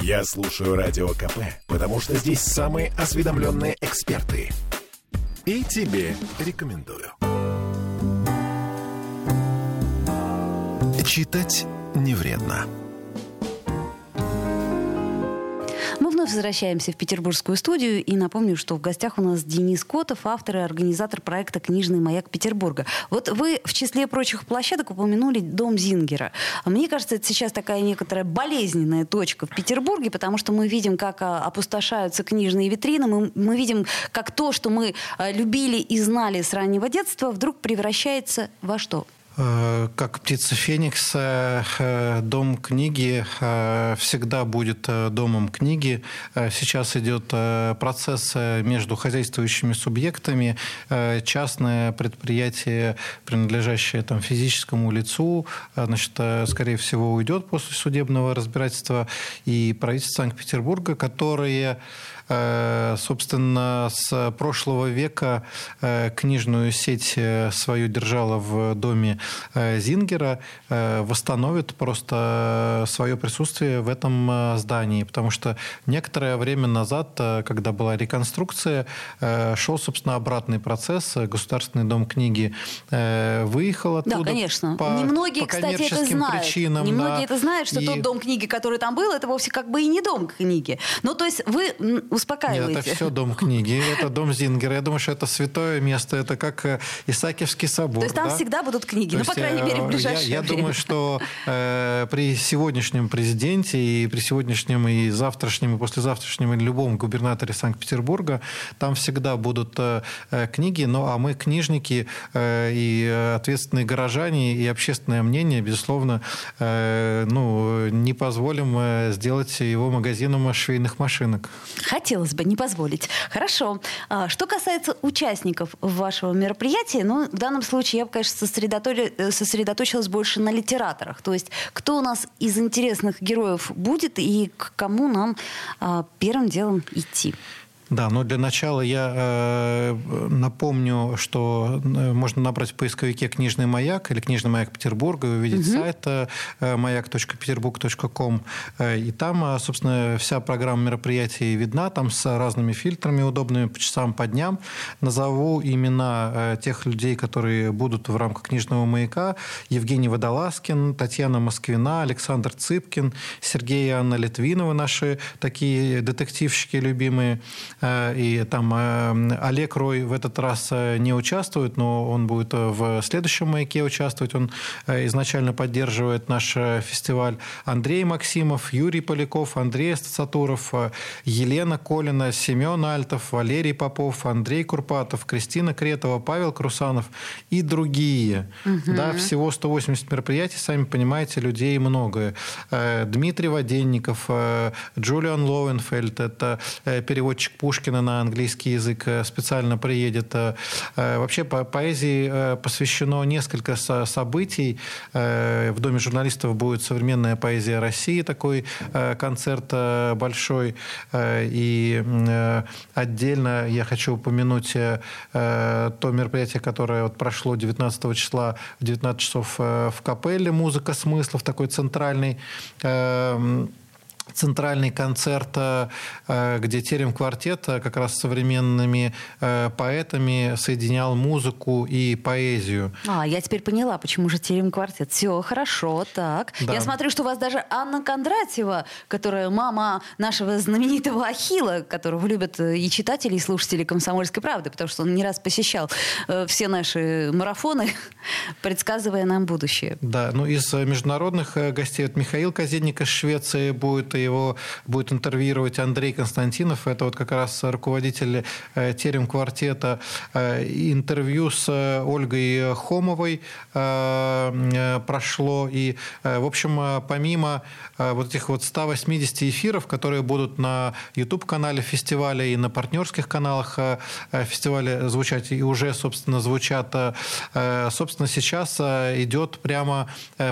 Я 0.10 0.24
слушаю 0.24 0.76
Радио 0.76 1.10
КП, 1.10 1.38
потому 1.68 2.02
что 2.02 2.16
здесь 2.16 2.40
самые 2.40 2.92
осведомленные 2.98 3.76
эксперты. 3.80 4.50
И 5.46 5.64
тебе 5.64 6.16
рекомендую. 6.40 7.12
Читать 11.06 11.68
не 11.94 12.16
вредно. 12.16 12.66
Вновь 16.20 16.34
возвращаемся 16.34 16.92
в 16.92 16.98
петербургскую 16.98 17.56
студию. 17.56 18.04
И 18.04 18.18
напомню, 18.18 18.58
что 18.58 18.76
в 18.76 18.82
гостях 18.82 19.18
у 19.18 19.22
нас 19.22 19.42
Денис 19.42 19.86
Котов, 19.86 20.26
автор 20.26 20.58
и 20.58 20.60
организатор 20.60 21.22
проекта 21.22 21.62
«Книжный 21.62 22.02
маяк 22.02 22.30
Петербурга». 22.30 22.86
Вот 23.10 23.30
вы 23.30 23.62
в 23.64 23.74
числе 23.74 24.06
прочих 24.06 24.46
площадок 24.46 24.92
упомянули 24.92 25.40
дом 25.40 25.78
Зингера. 25.78 26.34
Мне 26.66 26.90
кажется, 26.90 27.16
это 27.16 27.26
сейчас 27.26 27.54
такая 27.54 27.80
некоторая 27.80 28.26
болезненная 28.26 29.06
точка 29.06 29.46
в 29.46 29.50
Петербурге, 29.50 30.12
потому 30.12 30.38
что 30.38 30.52
мы 30.52 30.68
видим, 30.68 30.98
как 30.98 31.22
а, 31.22 31.40
опустошаются 31.40 32.24
книжные 32.24 32.68
витрины, 32.68 33.08
мы, 33.08 33.32
мы 33.34 33.56
видим, 33.56 33.86
как 34.12 34.32
то, 34.32 34.52
что 34.52 34.70
мы 34.70 34.96
а, 35.18 35.32
любили 35.32 35.78
и 35.78 36.02
знали 36.02 36.42
с 36.42 36.54
раннего 36.54 36.90
детства, 36.90 37.32
вдруг 37.32 37.60
превращается 37.60 38.50
во 38.62 38.78
что? 38.78 39.08
Э, 39.42 39.88
как 39.96 40.20
птица 40.20 40.54
Феникса, 40.54 41.64
э, 41.80 42.20
дом 42.22 42.58
книги 42.58 43.26
э, 43.40 43.96
всегда 43.98 44.44
будет 44.44 44.90
домом 45.12 45.48
книги. 45.48 46.04
Сейчас 46.36 46.98
идет 46.98 47.28
процесс 47.80 48.36
между 48.36 48.96
хозяйствующими 48.96 49.74
субъектами. 49.74 50.58
Частное 51.24 51.92
предприятие, 51.94 52.98
принадлежащее 53.26 54.02
там, 54.02 54.20
физическому 54.22 54.92
лицу, 54.92 55.46
значит, 55.76 56.12
скорее 56.48 56.78
всего, 56.78 57.14
уйдет 57.14 57.48
после 57.48 57.76
судебного 57.76 58.36
разбирательства. 58.36 59.08
И 59.46 59.76
правительство 59.80 60.24
Санкт-Петербурга, 60.24 60.96
которое 60.96 61.80
собственно, 62.30 63.90
с 63.92 64.32
прошлого 64.38 64.88
века 64.88 65.44
э, 65.82 66.12
книжную 66.16 66.72
сеть 66.72 67.14
э, 67.16 67.50
свою 67.52 67.88
держала 67.88 68.38
в 68.38 68.76
доме 68.76 69.20
Зингера, 69.56 70.40
восстановит 70.70 71.74
просто 71.76 72.86
свое 72.88 73.18
присутствие 73.18 73.82
в 73.82 73.90
этом 73.90 74.58
здании, 74.58 75.04
потому 75.04 75.32
что 75.32 75.58
некоторое 75.86 76.38
время 76.38 76.68
назад, 76.68 77.10
когда 77.16 77.72
была 77.72 77.98
реконструкция, 77.98 78.86
шел, 79.56 79.78
собственно, 79.78 80.16
обратный 80.16 80.60
процесс. 80.60 81.16
Государственный 81.16 81.86
дом 81.86 82.06
книги 82.06 82.54
выехал 82.92 83.98
оттуда. 83.98 84.18
Да, 84.18 84.24
конечно. 84.24 84.76
По, 84.78 85.00
Немногие, 85.00 85.46
по 85.46 85.50
кстати, 85.50 85.84
это 85.84 86.06
знают. 86.06 86.44
Причинам, 86.44 86.86
Немногие 86.86 87.18
да. 87.18 87.24
это 87.24 87.38
знают, 87.38 87.68
что 87.68 87.80
и... 87.80 87.86
тот 87.86 88.02
дом 88.02 88.20
книги, 88.20 88.46
который 88.46 88.78
там 88.78 88.96
был, 88.96 89.12
это 89.12 89.28
вовсе 89.28 89.52
как 89.52 89.70
бы 89.70 89.82
и 89.82 89.88
не 89.88 90.02
дом 90.02 90.28
книги. 90.28 90.80
Ну, 91.04 91.16
то 91.16 91.26
есть 91.26 91.42
вы 91.46 91.74
успокаиваете. 92.20 92.74
Нет, 92.74 92.86
это 92.86 92.96
все 92.96 93.10
дом 93.10 93.36
книги, 93.36 93.82
это 93.98 94.10
дом 94.10 94.34
Зингера. 94.34 94.76
Я 94.76 94.82
думаю, 94.82 95.00
что 95.00 95.12
это 95.12 95.26
святое 95.26 95.82
место, 95.82 96.18
это 96.18 96.38
как 96.38 96.66
э, 96.66 96.80
Исаакиевский 97.08 97.68
собор. 97.68 98.00
То 98.00 98.06
есть 98.06 98.16
там 98.16 98.30
да? 98.30 98.36
всегда 98.36 98.64
будут 98.64 98.86
книги, 98.86 99.12
То 99.12 99.20
ну, 99.20 99.26
по 99.26 99.34
крайней 99.34 99.62
мере, 99.62 99.82
в 99.82 99.86
э, 99.86 99.88
ближайшее 99.88 100.30
я, 100.30 100.38
я 100.38 100.42
думаю, 100.42 100.74
что 100.74 101.20
э, 101.46 102.08
при 102.12 102.36
сегодняшнем 102.36 103.10
президенте 103.10 103.78
и 103.78 104.08
при 104.08 104.20
сегодняшнем 104.20 104.88
и 104.88 105.10
завтрашнем, 105.10 105.76
и 105.76 105.80
послезавтрашнем, 105.80 106.54
и 106.54 106.58
любом 106.58 106.98
губернаторе 106.98 107.54
Санкт-Петербурга, 107.54 108.42
там 108.78 108.96
всегда 108.96 109.38
будут 109.38 109.74
э, 109.78 110.02
э, 110.32 110.48
книги, 110.48 110.84
ну, 110.86 111.06
а 111.06 111.18
мы 111.18 111.34
книжники 111.34 112.08
э, 112.34 112.72
и 112.74 113.34
ответственные 113.36 113.86
горожане, 113.86 114.54
и 114.54 114.68
общественное 114.68 115.24
мнение, 115.24 115.62
безусловно, 115.62 116.22
э, 116.60 117.26
ну, 117.30 117.88
не 117.90 118.14
позволим 118.14 118.76
э, 118.78 119.12
сделать 119.14 119.60
его 119.60 119.90
магазином 119.90 120.54
швейных 120.54 121.00
машинок. 121.00 121.50
Хотелось 122.10 122.34
бы, 122.34 122.44
не 122.44 122.56
позволить. 122.56 123.08
Хорошо. 123.30 123.80
А, 124.10 124.30
что 124.30 124.48
касается 124.48 124.98
участников 125.04 125.76
вашего 125.80 126.34
мероприятия, 126.34 127.04
ну, 127.04 127.28
в 127.28 127.38
данном 127.38 127.62
случае 127.62 128.00
я 128.00 128.06
бы, 128.06 128.12
конечно, 128.12 128.48
э, 128.48 129.32
сосредоточилась 129.32 130.08
больше 130.08 130.40
на 130.40 130.52
литераторах. 130.52 131.22
То 131.22 131.34
есть 131.34 131.52
кто 131.72 132.00
у 132.00 132.02
нас 132.02 132.26
из 132.40 132.58
интересных 132.58 133.22
героев 133.22 133.72
будет 133.76 134.18
и 134.18 134.52
к 134.58 134.74
кому 134.76 135.08
нам 135.08 135.38
а, 135.80 136.04
первым 136.18 136.50
делом 136.50 136.84
идти. 136.94 137.36
Да, 137.90 138.10
но 138.10 138.24
для 138.24 138.38
начала 138.38 138.82
я 138.82 139.12
э, 139.16 140.28
напомню, 140.30 141.16
что 141.18 141.82
э, 141.84 142.14
можно 142.14 142.42
набрать 142.42 142.72
в 142.72 142.76
поисковике 142.76 143.28
«Книжный 143.28 143.66
маяк» 143.66 144.12
или 144.12 144.20
«Книжный 144.20 144.52
маяк 144.52 144.72
Петербурга» 144.72 145.28
и 145.28 145.32
увидеть 145.32 145.68
угу. 145.68 145.78
сайт 145.78 146.06
э, 146.06 146.28
маяк.петербург.ком. 146.76 148.44
Э, 148.78 148.98
и 148.98 149.12
там, 149.12 149.44
э, 149.44 149.60
собственно, 149.60 150.18
вся 150.20 150.40
программа 150.40 150.84
мероприятий 150.84 151.56
видна, 151.56 151.90
там 151.90 152.12
с 152.12 152.38
разными 152.38 152.74
фильтрами 152.74 153.24
удобными 153.24 153.66
по 153.66 153.80
часам, 153.80 154.14
по 154.14 154.28
дням. 154.28 154.60
Назову 155.02 155.60
имена 155.62 156.32
э, 156.34 156.58
тех 156.62 156.86
людей, 156.86 157.16
которые 157.16 157.72
будут 157.72 158.08
в 158.08 158.16
рамках 158.16 158.44
«Книжного 158.44 158.86
маяка». 158.86 159.36
Евгений 159.70 160.10
Водолазкин, 160.10 160.94
Татьяна 160.94 161.40
Москвина, 161.40 162.04
Александр 162.04 162.52
Цыпкин, 162.54 163.14
Сергей 163.42 163.88
и 163.88 163.92
Анна 163.92 164.14
Литвинова, 164.16 164.74
наши 164.74 165.18
такие 165.40 166.02
детективщики 166.02 166.78
любимые, 166.78 167.42
и 167.82 168.46
там 168.50 168.74
Олег 169.42 169.76
Рой 169.76 170.04
в 170.04 170.14
этот 170.14 170.38
раз 170.40 170.72
не 170.72 171.14
участвует, 171.14 171.78
но 171.78 172.10
он 172.10 172.28
будет 172.28 172.54
в 172.54 173.02
следующем 173.02 173.48
маяке 173.48 173.84
участвовать. 173.84 174.36
Он 174.36 174.52
изначально 174.88 175.54
поддерживает 175.54 176.30
наш 176.30 176.54
фестиваль. 176.54 177.38
Андрей 177.66 178.04
Максимов, 178.04 178.74
Юрий 178.74 179.02
Поляков, 179.02 179.58
Андрей 179.58 179.96
Стацатуров, 179.96 180.74
Елена 181.26 181.78
Колина, 181.78 182.32
Семен 182.32 182.84
Альтов, 182.86 183.32
Валерий 183.32 183.74
Попов, 183.74 184.26
Андрей 184.26 184.64
Курпатов, 184.64 185.26
Кристина 185.26 185.74
Кретова, 185.74 186.20
Павел 186.20 186.52
Крусанов 186.52 187.10
и 187.50 187.62
другие. 187.62 188.52
Угу. 188.66 188.94
Да, 188.96 189.14
всего 189.14 189.52
180 189.52 190.12
мероприятий, 190.12 190.58
сами 190.58 190.84
понимаете, 190.84 191.42
людей 191.42 191.78
много. 191.78 192.34
Э, 192.72 193.06
Дмитрий 193.06 193.48
Воденников, 193.48 194.26
э, 194.28 194.72
Джулиан 194.98 195.44
Лоуэнфельд, 195.44 196.20
это 196.20 196.60
э, 196.86 197.02
переводчик 197.02 197.54
Пушкина 197.70 198.02
на 198.02 198.22
английский 198.22 198.72
язык, 198.72 199.08
специально 199.24 199.78
приедет. 199.78 200.34
Вообще 200.96 201.44
по 201.44 201.64
поэзии 201.64 202.56
посвящено 202.64 203.22
несколько 203.26 203.76
событий. 203.76 204.80
В 205.14 205.76
Доме 205.78 206.00
журналистов 206.00 206.56
будет 206.56 206.82
современная 206.82 207.36
поэзия 207.36 207.78
России, 207.78 208.24
такой 208.24 208.66
концерт 209.20 209.72
большой. 210.18 210.74
И 211.14 212.04
отдельно 212.96 213.68
я 213.68 213.84
хочу 213.84 214.16
упомянуть 214.16 214.74
то 214.74 216.10
мероприятие, 216.12 216.62
которое 216.62 217.04
вот 217.04 217.18
прошло 217.18 217.56
19 217.56 218.18
числа 218.18 218.56
в 218.80 218.84
19 218.84 219.22
часов 219.22 219.60
в 219.60 220.02
капелле 220.04 220.52
«Музыка 220.52 220.94
смыслов», 220.94 221.44
такой 221.44 221.68
центральный 221.68 222.40
центральный 224.34 224.92
концерт, 224.92 225.50
э, 225.56 226.60
где 226.60 226.82
Терем 226.82 227.14
квартет 227.14 227.68
э, 227.68 227.80
как 227.80 227.98
раз 227.98 228.16
с 228.16 228.20
современными 228.20 229.14
э, 229.42 229.70
поэтами 229.78 230.56
соединял 230.56 231.16
музыку 231.16 231.86
и 231.86 232.16
поэзию. 232.16 232.94
А, 233.08 233.26
я 233.26 233.42
теперь 233.42 233.62
поняла, 233.62 233.98
почему 233.98 234.30
же 234.30 234.40
Терем 234.40 234.72
квартет. 234.72 235.12
Все, 235.12 235.42
хорошо, 235.42 236.06
так. 236.14 236.54
Да. 236.62 236.74
Я 236.74 236.82
смотрю, 236.82 237.10
что 237.10 237.24
у 237.24 237.26
вас 237.26 237.38
даже 237.38 237.64
Анна 237.70 238.04
Кондратьева, 238.04 238.86
которая 239.08 239.50
мама 239.50 240.02
нашего 240.18 240.60
знаменитого 240.60 241.26
Ахила, 241.26 241.82
которого 241.88 242.26
любят 242.28 242.60
и 242.60 242.90
читатели, 242.90 243.36
и 243.36 243.40
слушатели 243.40 243.84
«Комсомольской 243.84 244.42
правды», 244.42 244.70
потому 244.70 244.88
что 244.88 245.04
он 245.04 245.16
не 245.16 245.24
раз 245.24 245.40
посещал 245.40 245.90
все 246.48 246.68
наши 246.68 247.32
марафоны, 247.34 247.90
предсказывая 248.62 249.26
нам 249.26 249.46
будущее. 249.46 249.98
Да, 250.02 250.32
ну 250.34 250.46
из 250.46 250.72
международных 250.74 251.58
гостей 251.74 252.06
вот 252.06 252.16
Михаил 252.16 252.52
Казенник 252.52 253.02
из 253.02 253.08
Швеции 253.08 253.72
будет 253.72 254.16
его 254.24 254.56
будет 254.86 255.12
интервьюировать 255.12 255.80
Андрей 255.80 256.14
Константинов. 256.14 256.88
Это 256.88 257.06
вот 257.06 257.16
как 257.16 257.32
раз 257.32 257.64
руководитель 257.64 258.44
э, 258.76 258.94
Терем 258.94 259.28
квартета. 259.28 260.00
Э, 260.34 260.64
интервью 260.64 261.50
с 261.50 261.68
э, 261.70 262.04
Ольгой 262.04 262.76
Хомовой 262.76 263.42
прошло. 265.06 265.70
И, 265.72 265.96
в 266.24 266.46
общем, 266.46 267.04
помимо 267.08 267.62
вот 267.98 268.28
этих 268.28 268.50
вот 268.50 268.64
180 268.64 269.44
эфиров, 269.44 269.88
которые 269.88 270.22
будут 270.22 270.58
на 270.58 270.94
YouTube-канале 271.16 271.82
фестиваля 271.82 272.46
и 272.46 272.56
на 272.56 272.70
партнерских 272.70 273.28
каналах 273.28 273.80
фестиваля 274.32 275.10
звучать, 275.10 275.52
и 275.52 275.64
уже, 275.64 275.94
собственно, 275.94 276.40
звучат, 276.40 276.96
собственно, 277.92 278.28
сейчас 278.28 278.80
идет 278.80 279.60
прямо 279.60 280.08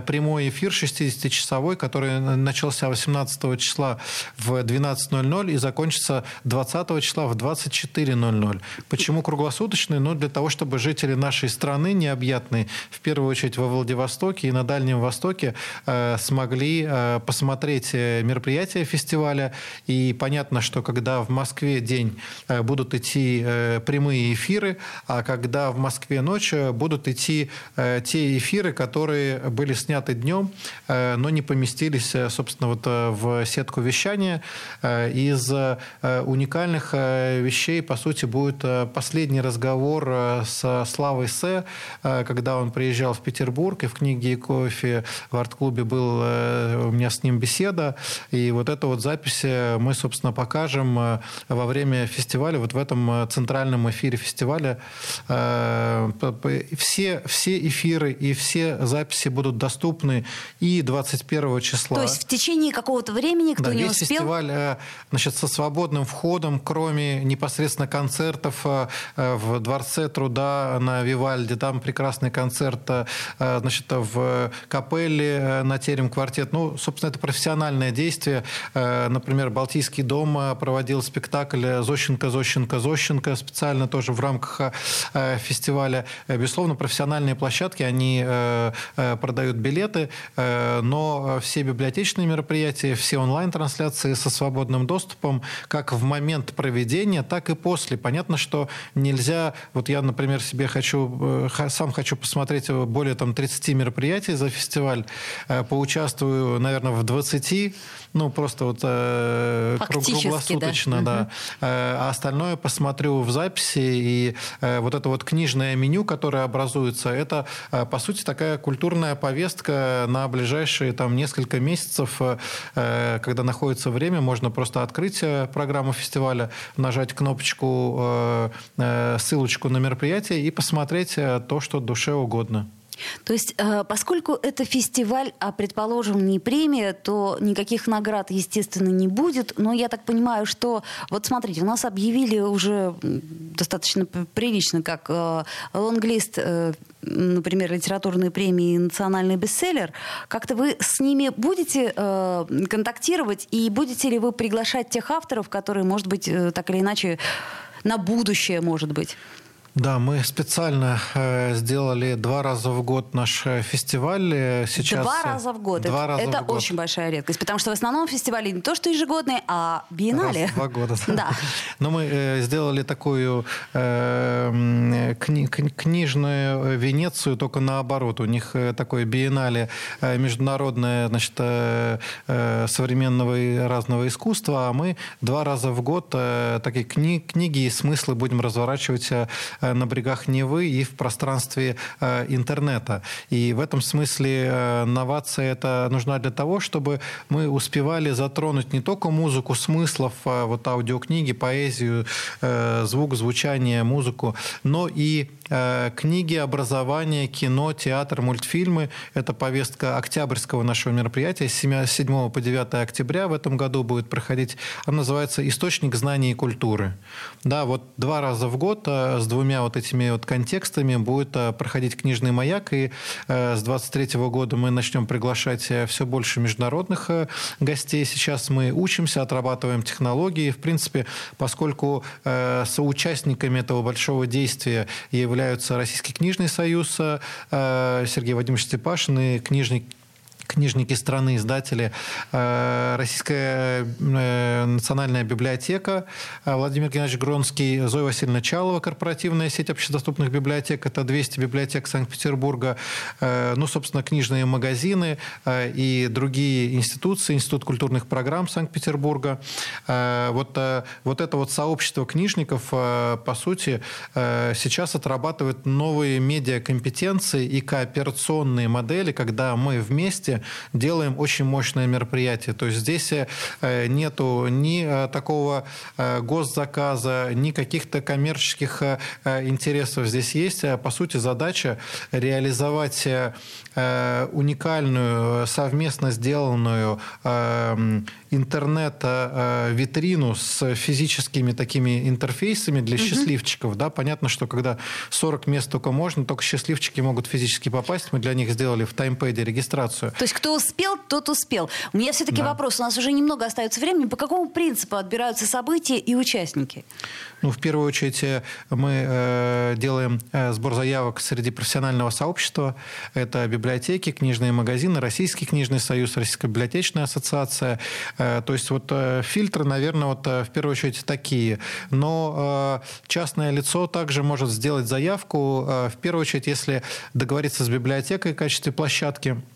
прямой 0.06 0.50
эфир 0.50 0.72
60-часовой, 0.72 1.76
который 1.76 2.20
начался 2.20 2.90
18 2.90 3.57
числа 3.58 4.00
в 4.38 4.54
12.00 4.54 5.52
и 5.52 5.58
закончится 5.58 6.24
20 6.44 7.04
числа 7.04 7.28
в 7.28 7.36
24.00. 7.36 8.62
Почему 8.90 9.22
круглосуточный? 9.22 10.00
Ну, 10.00 10.16
для 10.16 10.30
того, 10.30 10.50
чтобы 10.50 10.80
жители 10.80 11.14
нашей 11.14 11.50
страны 11.50 11.94
необъятные, 11.94 12.68
в 12.90 13.00
первую 13.00 13.30
очередь 13.30 13.58
во 13.58 13.68
Владивостоке 13.68 14.48
и 14.48 14.52
на 14.52 14.64
Дальнем 14.64 15.00
Востоке, 15.00 15.54
э, 15.86 16.18
смогли 16.20 16.86
э, 16.88 17.20
посмотреть 17.26 17.90
э, 17.94 18.22
мероприятия 18.24 18.84
фестиваля. 18.84 19.54
И 19.88 20.16
понятно, 20.18 20.62
что 20.62 20.82
когда 20.82 21.22
в 21.22 21.30
Москве 21.30 21.80
день 21.80 22.20
э, 22.48 22.62
будут 22.62 22.94
идти 22.94 23.42
э, 23.46 23.80
прямые 23.86 24.34
эфиры, 24.34 24.78
а 25.08 25.24
когда 25.24 25.72
в 25.72 25.78
Москве 25.78 26.22
ночь 26.22 26.54
э, 26.54 26.72
будут 26.72 27.08
идти 27.08 27.50
э, 27.76 28.02
те 28.04 28.38
эфиры, 28.38 28.74
которые 28.74 29.40
были 29.50 29.74
сняты 29.74 30.14
днем, 30.14 30.52
э, 30.88 31.16
но 31.18 31.30
не 31.30 31.42
поместились, 31.42 32.16
э, 32.16 32.30
собственно, 32.30 32.70
вот 32.70 32.84
э, 32.86 33.10
сетку 33.46 33.82
вещания. 33.82 34.42
Э, 34.82 35.12
из 35.12 35.52
э, 35.52 35.78
уникальных 36.26 36.90
э, 36.94 37.42
вещей, 37.42 37.82
по 37.82 37.96
сути, 37.96 38.26
будет 38.26 38.64
последний 38.94 39.42
разговор 39.42 40.44
с 40.46 40.86
Славой 40.86 41.28
С, 41.28 41.66
когда 42.02 42.58
он 42.58 42.72
приезжал 42.72 43.14
в 43.14 43.22
Петербург, 43.22 43.84
и 43.84 43.88
в 43.88 43.94
книге 43.94 44.34
и 44.34 44.36
кофе 44.36 45.04
в 45.32 45.38
арт-клубе 45.38 45.84
был 45.84 46.18
у 46.18 46.92
меня 46.92 47.10
с 47.10 47.24
ним 47.24 47.40
беседа. 47.40 47.96
И 48.32 48.52
вот 48.52 48.70
эту 48.70 48.88
вот 48.88 49.02
запись 49.02 49.44
мы, 49.44 49.94
собственно, 49.94 50.34
покажем 50.34 50.96
во 50.96 51.66
время 51.66 52.08
фестиваля, 52.08 52.60
вот 52.60 52.74
в 52.74 52.78
этом 52.78 53.28
центральном 53.30 53.90
эфире 53.90 54.18
фестиваля. 54.18 54.80
Все, 56.78 57.22
все 57.26 57.68
эфиры 57.68 58.12
и 58.12 58.34
все 58.34 58.86
записи 58.86 59.30
будут 59.30 59.58
доступны 59.58 60.26
и 60.60 60.82
21 60.82 61.62
числа. 61.62 61.98
То 61.98 62.04
есть 62.04 62.24
в 62.24 62.28
течение 62.28 62.72
какого-то 62.72 63.14
времени 63.14 63.27
времени, 63.28 63.54
кто 63.54 63.66
да, 63.66 63.74
не 63.74 63.84
весь 63.84 64.02
успел. 64.02 64.08
фестиваль 64.08 64.50
э, 64.50 64.78
значит, 65.10 65.36
со 65.36 65.48
свободным 65.48 66.06
входом, 66.06 66.60
кроме 66.60 67.24
непосредственно 67.24 67.88
концертов 67.88 68.62
э, 68.66 68.88
э, 69.16 69.36
в 69.36 69.60
Дворце 69.60 70.08
труда 70.10 70.78
на 70.80 71.04
Вивальде. 71.04 71.56
Там 71.56 71.80
прекрасный 71.80 72.32
концерт 72.32 72.90
значит, 73.38 73.86
в 73.90 74.52
капелле 74.68 75.62
на 75.64 75.78
терем 75.78 76.10
квартет. 76.10 76.54
Ну, 76.54 76.78
собственно, 76.78 77.10
это 77.10 77.20
профессиональное 77.20 77.92
действие. 77.92 78.44
Например, 78.74 79.50
Балтийский 79.50 80.04
дом 80.04 80.58
проводил 80.58 81.02
спектакль 81.02 81.82
«Зощенко, 81.82 82.30
Зощенко, 82.30 82.80
Зощенко» 82.80 83.36
специально 83.36 83.88
тоже 83.88 84.14
в 84.14 84.20
рамках 84.20 84.74
фестиваля. 85.14 86.06
Безусловно, 86.28 86.76
профессиональные 86.76 87.36
площадки, 87.36 87.84
они 87.84 88.26
продают 88.96 89.58
билеты, 89.58 90.10
но 90.36 91.40
все 91.42 91.64
библиотечные 91.64 92.28
мероприятия, 92.28 92.96
все 92.96 93.17
онлайн-трансляции 93.18 94.14
со 94.14 94.30
свободным 94.30 94.88
доступом 94.88 95.42
как 95.68 95.94
в 95.94 96.04
момент 96.04 96.54
проведения, 96.54 97.24
так 97.24 97.50
и 97.50 97.56
после. 97.56 97.98
Понятно, 97.98 98.38
что 98.38 98.70
нельзя... 98.96 99.54
Вот 99.74 99.90
я, 99.90 100.02
например, 100.02 100.42
себе 100.42 100.68
хочу... 100.68 101.48
Э, 101.48 101.70
сам 101.70 101.92
хочу 101.92 102.16
посмотреть 102.16 102.70
более 102.70 103.16
там, 103.16 103.34
30 103.34 103.70
мероприятий 103.70 104.34
за 104.34 104.50
фестиваль. 104.50 105.06
Э, 105.48 105.64
поучаствую, 105.64 106.60
наверное, 106.60 106.92
в 106.92 107.04
20 107.04 107.76
ну, 108.14 108.30
просто 108.30 108.66
вот 108.66 108.80
э, 108.82 109.78
круглосуточно, 109.80 111.04
да. 111.04 111.30
да. 111.62 111.68
А 112.00 112.10
остальное 112.10 112.56
посмотрю 112.56 113.22
в 113.22 113.30
записи, 113.30 113.80
и 113.80 114.36
вот 114.62 114.96
это 114.96 115.10
вот 115.10 115.24
книжное 115.24 115.76
меню, 115.76 116.04
которое 116.04 116.44
образуется, 116.44 117.10
это, 117.10 117.46
по 117.70 118.00
сути, 118.00 118.24
такая 118.24 118.58
культурная 118.58 119.16
повестка 119.16 120.06
на 120.08 120.28
ближайшие 120.28 120.94
там 120.94 121.16
несколько 121.16 121.60
месяцев, 121.60 122.20
когда 123.22 123.44
находится 123.44 123.92
время, 123.92 124.22
можно 124.22 124.50
просто 124.50 124.84
открыть 124.84 125.24
программу 125.54 125.94
фестиваля, 125.94 126.50
нажать 126.76 127.14
кнопочку, 127.14 128.52
ссылочку 129.18 129.70
на 129.70 129.78
мероприятие 129.78 130.42
и 130.42 130.52
посмотреть 130.52 131.16
то, 131.16 131.60
что 131.60 131.80
душе 131.80 132.14
угодно. 132.14 132.70
То 133.24 133.34
есть, 133.34 133.54
э, 133.58 133.84
поскольку 133.84 134.34
это 134.42 134.66
фестиваль, 134.66 135.34
а, 135.40 135.52
предположим, 135.52 136.26
не 136.28 136.40
премия, 136.40 136.94
то 136.94 137.38
никаких 137.40 137.88
наград, 137.88 138.32
естественно, 138.32 138.90
не 138.90 139.08
будет. 139.08 139.54
Но 139.58 139.74
я 139.74 139.88
так 139.88 140.04
понимаю, 140.06 140.46
что... 140.46 140.84
Вот 141.10 141.26
смотрите, 141.26 141.62
у 141.62 141.66
нас 141.66 141.86
объявили 141.86 142.40
уже 142.40 142.96
достаточно 143.02 144.06
прилично, 144.06 144.82
как 144.82 145.06
э, 145.10 145.44
лонглист 145.74 146.38
э, 146.38 146.74
например, 147.02 147.72
литературные 147.72 148.32
премии 148.32 148.78
национальный 148.78 149.38
бестселлер, 149.38 149.94
как-то 150.28 150.56
вы 150.56 150.76
с 150.80 151.00
ними 151.00 151.30
будете 151.30 151.94
контактировать 151.94 153.48
и 153.52 153.70
будете 153.70 154.10
ли 154.10 154.20
вы 154.20 154.34
приглашать 154.34 154.90
тех 154.90 155.10
авторов, 155.10 155.48
которые, 155.48 155.86
может 155.86 156.08
быть, 156.08 156.30
так 156.54 156.70
или 156.70 156.80
иначе 156.80 157.18
на 157.86 157.98
будущее, 157.98 158.60
может 158.60 158.92
быть? 158.92 159.16
Да, 159.78 160.00
мы 160.00 160.24
специально 160.24 161.00
э, 161.14 161.54
сделали 161.54 162.16
два 162.16 162.42
раза 162.42 162.72
в 162.72 162.82
год 162.82 163.14
наш 163.14 163.46
э, 163.46 163.62
фестиваль. 163.62 164.34
Э, 164.34 164.66
сейчас 164.68 165.04
два 165.04 165.22
раза 165.24 165.54
в 165.54 165.62
год. 165.62 165.84
Два 165.84 166.06
это 166.06 166.08
раза 166.08 166.24
это 166.24 166.42
в 166.42 166.46
год. 166.48 166.58
очень 166.58 166.76
большая 166.76 167.12
редкость, 167.12 167.38
потому 167.38 167.60
что 167.60 167.70
в 167.70 167.74
основном 167.74 168.08
фестивали 168.08 168.50
не 168.50 168.62
то 168.62 168.74
что 168.74 168.90
ежегодные, 168.90 169.44
а 169.48 169.86
биеннале. 169.92 170.46
Раз 170.46 170.52
в 170.52 170.56
два 170.56 170.68
года. 170.68 170.96
Да. 171.06 171.30
Но 171.80 171.92
мы 171.92 172.40
сделали 172.42 172.82
такую 172.82 173.46
э, 173.74 175.14
кни 175.20 175.46
книжную 175.46 176.80
Венецию, 176.80 177.38
только 177.38 177.60
наоборот. 177.60 178.20
У 178.20 178.26
них 178.26 178.56
такое 178.76 179.06
биеннале 179.06 179.70
международное, 180.02 181.08
значит, 181.08 181.34
э, 181.38 182.00
современного 182.68 183.38
и 183.38 183.58
разного 183.58 184.08
искусства, 184.08 184.70
а 184.70 184.74
мы 184.74 184.98
два 185.22 185.44
раза 185.44 185.72
в 185.72 185.84
год 185.84 186.10
э, 186.14 186.60
такие 186.64 186.84
кни 186.84 187.20
книги 187.20 187.60
и 187.60 187.70
смыслы 187.70 188.16
будем 188.16 188.42
разворачивать 188.42 189.12
на 189.74 189.86
берегах 189.86 190.28
Невы 190.28 190.68
и 190.68 190.84
в 190.84 190.92
пространстве 190.92 191.76
э, 192.00 192.26
интернета. 192.30 193.02
И 193.30 193.54
в 193.54 193.60
этом 193.60 193.82
смысле 193.82 194.46
э, 194.46 194.86
новация 194.86 195.52
это 195.52 195.88
нужна 195.92 196.20
для 196.20 196.32
того, 196.32 196.60
чтобы 196.60 197.00
мы 197.30 197.50
успевали 197.50 198.12
затронуть 198.12 198.74
не 198.74 198.82
только 198.82 199.10
музыку 199.10 199.56
смыслов, 199.56 200.14
вот 200.24 200.68
аудиокниги, 200.68 201.34
поэзию, 201.34 202.06
звук, 202.42 203.16
звучание, 203.16 203.84
музыку, 203.84 204.36
но 204.64 204.88
и 204.94 205.30
книги, 205.96 206.36
образование, 206.36 207.28
кино, 207.28 207.74
театр, 207.74 208.22
мультфильмы. 208.22 208.90
Это 209.14 209.34
повестка 209.34 209.98
октябрьского 209.98 210.64
нашего 210.64 210.94
мероприятия. 210.94 211.48
С 211.48 211.54
7 211.54 212.30
по 212.30 212.42
9 212.42 212.74
октября 212.74 213.28
в 213.28 213.34
этом 213.34 213.56
году 213.58 213.84
будет 213.84 214.10
проходить. 214.10 214.58
Она 214.86 214.98
называется 214.98 215.48
«Источник 215.48 215.96
знаний 215.96 216.32
и 216.32 216.34
культуры». 216.34 216.98
Да, 217.44 217.66
вот 217.66 217.84
два 217.98 218.22
раза 218.22 218.48
в 218.48 218.58
год 218.58 218.88
с 218.88 219.26
двумя 219.28 219.57
двумя 219.58 219.64
вот 219.64 219.78
этими 219.78 220.12
вот 220.12 220.26
контекстами 220.26 220.96
будет 220.98 221.36
э, 221.36 221.52
проходить 221.52 221.96
книжный 221.98 222.32
маяк, 222.32 222.74
и 222.74 222.92
э, 223.28 223.56
с 223.56 223.64
23 223.64 224.20
года 224.30 224.56
мы 224.56 224.70
начнем 224.70 225.06
приглашать 225.06 225.72
э, 225.72 225.86
все 225.88 226.06
больше 226.06 226.40
международных 226.40 227.10
гостей. 227.60 228.06
Сейчас 228.06 228.50
мы 228.50 228.72
учимся, 228.72 229.22
отрабатываем 229.22 229.82
технологии. 229.84 230.52
В 230.52 230.58
принципе, 230.58 231.06
поскольку 231.38 232.04
соучастниками 232.24 233.60
этого 233.60 233.82
большого 233.82 234.28
действия 234.28 234.88
являются 235.12 235.78
Российский 235.78 236.14
книжный 236.14 236.48
союз, 236.48 237.00
Сергей 237.50 238.34
Вадимович 238.34 238.64
Степашин 238.64 239.20
и 239.20 239.40
книжник 239.40 239.84
книжники 240.48 240.94
страны, 240.94 241.36
издатели, 241.36 241.92
э, 242.32 242.96
Российская 242.98 243.86
э, 244.00 244.66
национальная 244.66 245.24
библиотека, 245.24 246.06
э, 246.46 246.56
Владимир 246.56 246.90
Геннадьевич 246.90 247.20
Гронский, 247.20 247.80
Зоя 247.88 248.06
Васильевна 248.06 248.42
Чалова, 248.42 248.80
корпоративная 248.80 249.50
сеть 249.50 249.70
общедоступных 249.70 250.32
библиотек, 250.32 250.86
это 250.86 251.04
200 251.04 251.40
библиотек 251.40 251.88
Санкт-Петербурга, 251.88 252.78
ну, 253.22 253.68
собственно, 253.68 254.04
книжные 254.04 254.46
магазины 254.46 255.18
и 255.46 256.08
другие 256.10 256.76
институции, 256.76 257.34
Институт 257.34 257.66
культурных 257.66 258.08
программ 258.08 258.48
Санкт-Петербурга. 258.48 259.42
Вот, 259.88 260.58
вот 261.04 261.22
это 261.22 261.38
вот 261.38 261.52
сообщество 261.52 262.06
книжников, 262.06 262.70
по 262.70 263.36
сути, 263.36 263.82
сейчас 264.14 264.96
отрабатывает 264.96 265.66
новые 265.66 266.20
медиакомпетенции 266.20 267.46
и 267.46 267.62
кооперационные 267.62 268.68
модели, 268.68 269.12
когда 269.12 269.56
мы 269.56 269.82
вместе 269.82 270.37
делаем 270.74 271.16
очень 271.20 271.46
мощное 271.46 271.88
мероприятие. 271.88 272.54
То 272.54 272.66
есть 272.66 272.80
здесь 272.80 273.12
э, 273.12 273.88
нету 273.88 274.48
ни 274.50 274.86
э, 274.86 275.08
такого 275.08 275.66
э, 275.98 276.22
госзаказа, 276.22 277.32
ни 277.34 277.52
каких-то 277.52 278.02
коммерческих 278.02 278.84
интересов. 279.26 280.08
Здесь 280.08 280.36
есть, 280.36 280.64
по 280.84 280.92
сути, 280.92 281.18
задача 281.18 281.78
реализовать 282.12 283.08
уникальную, 283.76 285.48
совместно 285.48 286.12
сделанную 286.12 287.00
интернет-витрину 288.32 290.36
с 290.36 290.76
физическими 290.76 291.52
такими 291.52 292.10
интерфейсами 292.10 292.82
для 292.82 292.98
счастливчиков. 292.98 293.76
Да, 293.76 293.90
понятно, 293.90 294.30
что 294.30 294.48
когда 294.48 294.78
40 295.10 295.48
мест 295.48 295.72
только 295.72 295.92
можно, 295.92 296.26
только 296.26 296.44
счастливчики 296.44 297.02
могут 297.02 297.28
физически 297.28 297.70
попасть. 297.70 298.10
Мы 298.12 298.20
для 298.20 298.34
них 298.34 298.50
сделали 298.50 298.86
в 298.86 298.94
таймпэде 298.94 299.44
регистрацию. 299.44 300.12
То 300.12 300.24
есть 300.24 300.34
кто 300.34 300.56
успел, 300.56 300.98
тот 301.08 301.30
успел. 301.30 301.70
У 301.94 301.98
меня 301.98 302.12
все-таки 302.12 302.42
да. 302.42 302.50
вопрос. 302.50 302.80
У 302.80 302.84
нас 302.84 302.98
уже 302.98 303.12
немного 303.12 303.46
остается 303.46 303.80
времени. 303.80 304.06
По 304.06 304.18
какому 304.18 304.50
принципу 304.50 304.96
отбираются 304.96 305.46
события 305.46 305.98
и 305.98 306.16
участники? 306.16 306.86
Ну, 307.42 307.52
в 307.52 307.60
первую 307.60 307.86
очередь, 307.88 308.24
э, 308.24 308.42
мы 308.70 309.06
э, 309.08 309.76
делаем 309.78 310.20
э, 310.32 310.52
сбор 310.54 310.74
заявок 310.74 311.20
среди 311.20 311.52
профессионального 311.52 312.10
сообщества. 312.10 312.76
Это 313.14 313.48
библиотеки, 313.48 314.12
книжные 314.12 314.52
магазины, 314.52 315.00
Российский 315.00 315.46
книжный 315.46 315.80
союз, 315.80 316.18
Российская 316.18 316.48
библиотечная 316.48 317.04
ассоциация. 317.04 317.80
То 318.18 318.46
есть 318.48 318.70
вот 318.70 318.92
фильтры, 319.24 319.64
наверное, 319.64 320.08
вот 320.08 320.26
в 320.26 320.48
первую 320.54 320.72
очередь 320.72 321.06
такие. 321.06 321.60
Но 321.92 322.82
частное 323.08 323.52
лицо 323.52 323.88
также 323.88 324.24
может 324.24 324.50
сделать 324.50 324.88
заявку, 324.88 325.62
в 325.64 325.94
первую 326.02 326.22
очередь, 326.22 326.48
если 326.48 326.84
договориться 327.14 327.64
с 327.64 327.70
библиотекой 327.70 328.34
в 328.34 328.36
качестве 328.36 328.72
площадки– 328.72 329.42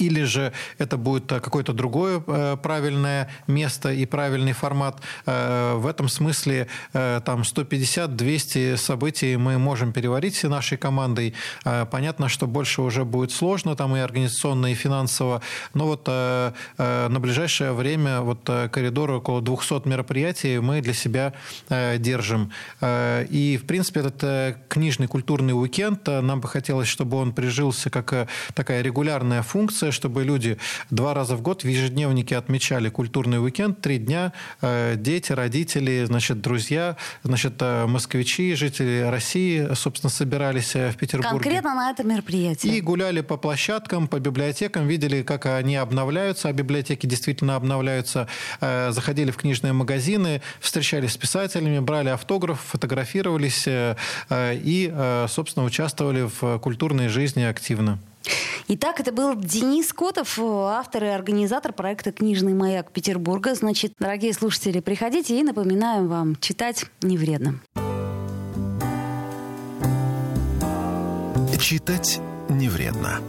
или 0.00 0.22
же 0.22 0.52
это 0.78 0.96
будет 0.96 1.30
э, 1.30 1.40
какое-то 1.40 1.72
другое 1.72 2.22
э, 2.26 2.56
правильное 2.62 3.28
место 3.46 3.92
и 3.92 4.06
правильный 4.06 4.52
формат. 4.52 5.00
Э, 5.26 5.74
в 5.74 5.86
этом 5.86 6.08
смысле 6.08 6.66
там 6.92 7.42
150-200 7.42 8.76
событий 8.76 9.36
мы 9.36 9.58
можем 9.58 9.92
переварить 9.92 10.42
нашей 10.44 10.78
командой. 10.78 11.34
Понятно, 11.90 12.28
что 12.28 12.46
больше 12.46 12.82
уже 12.82 13.04
будет 13.04 13.32
сложно 13.32 13.76
там 13.76 13.96
и 13.96 13.98
организационно, 14.00 14.72
и 14.72 14.74
финансово, 14.74 15.42
но 15.74 15.86
вот 15.86 16.06
на 16.06 17.18
ближайшее 17.20 17.72
время 17.72 18.20
вот 18.20 18.44
коридор 18.72 19.10
около 19.10 19.42
200 19.42 19.88
мероприятий 19.88 20.58
мы 20.60 20.80
для 20.80 20.94
себя 20.94 21.34
держим. 21.98 22.52
И, 22.82 23.58
в 23.62 23.66
принципе, 23.66 24.00
этот 24.00 24.56
книжный 24.68 25.06
культурный 25.06 25.52
уикенд, 25.52 26.06
нам 26.06 26.40
бы 26.40 26.48
хотелось, 26.48 26.88
чтобы 26.88 27.16
он 27.16 27.32
прижился 27.32 27.90
как 27.90 28.28
такая 28.54 28.82
регулярная 28.82 29.42
функция, 29.42 29.89
чтобы 29.90 30.24
люди 30.24 30.58
два 30.90 31.14
раза 31.14 31.36
в 31.36 31.42
год 31.42 31.64
в 31.64 31.68
ежедневнике 31.68 32.36
отмечали 32.36 32.88
культурный 32.88 33.42
уикенд, 33.42 33.80
три 33.80 33.98
дня, 33.98 34.32
э, 34.60 34.96
дети, 34.96 35.32
родители, 35.32 36.04
значит, 36.04 36.40
друзья, 36.40 36.96
значит, 37.22 37.54
э, 37.60 37.86
москвичи, 37.86 38.54
жители 38.54 39.06
России, 39.08 39.68
собственно, 39.74 40.10
собирались 40.10 40.74
э, 40.74 40.90
в 40.90 40.96
Петербурге. 40.96 41.30
Конкретно 41.30 41.74
на 41.74 41.90
это 41.90 42.04
мероприятие. 42.04 42.76
И 42.76 42.80
гуляли 42.80 43.20
по 43.20 43.36
площадкам, 43.36 44.08
по 44.08 44.18
библиотекам, 44.20 44.86
видели, 44.86 45.22
как 45.22 45.46
они 45.46 45.76
обновляются, 45.76 46.48
а 46.48 46.52
библиотеки 46.52 47.06
действительно 47.06 47.56
обновляются, 47.56 48.28
заходили 48.60 49.30
в 49.30 49.36
книжные 49.36 49.72
магазины, 49.72 50.42
встречались 50.60 51.12
с 51.12 51.16
писателями, 51.16 51.78
брали 51.78 52.08
автограф, 52.08 52.60
фотографировались 52.60 53.64
и, 53.66 55.24
собственно, 55.28 55.64
участвовали 55.64 56.28
в 56.40 56.58
культурной 56.58 57.08
жизни 57.08 57.42
активно. 57.42 57.98
Итак, 58.68 59.00
это 59.00 59.10
был 59.12 59.34
Денис 59.34 59.92
Котов, 59.92 60.38
автор 60.38 61.04
и 61.04 61.08
организатор 61.08 61.72
проекта 61.72 62.12
«Книжный 62.12 62.54
маяк 62.54 62.92
Петербурга». 62.92 63.54
Значит, 63.54 63.94
дорогие 63.98 64.32
слушатели, 64.32 64.80
приходите 64.80 65.38
и 65.38 65.42
напоминаем 65.42 66.06
вам, 66.06 66.36
читать 66.36 66.86
не 67.02 67.18
вредно. 67.18 67.60
Читать 71.60 72.20
не 72.48 72.68
вредно. 72.68 73.20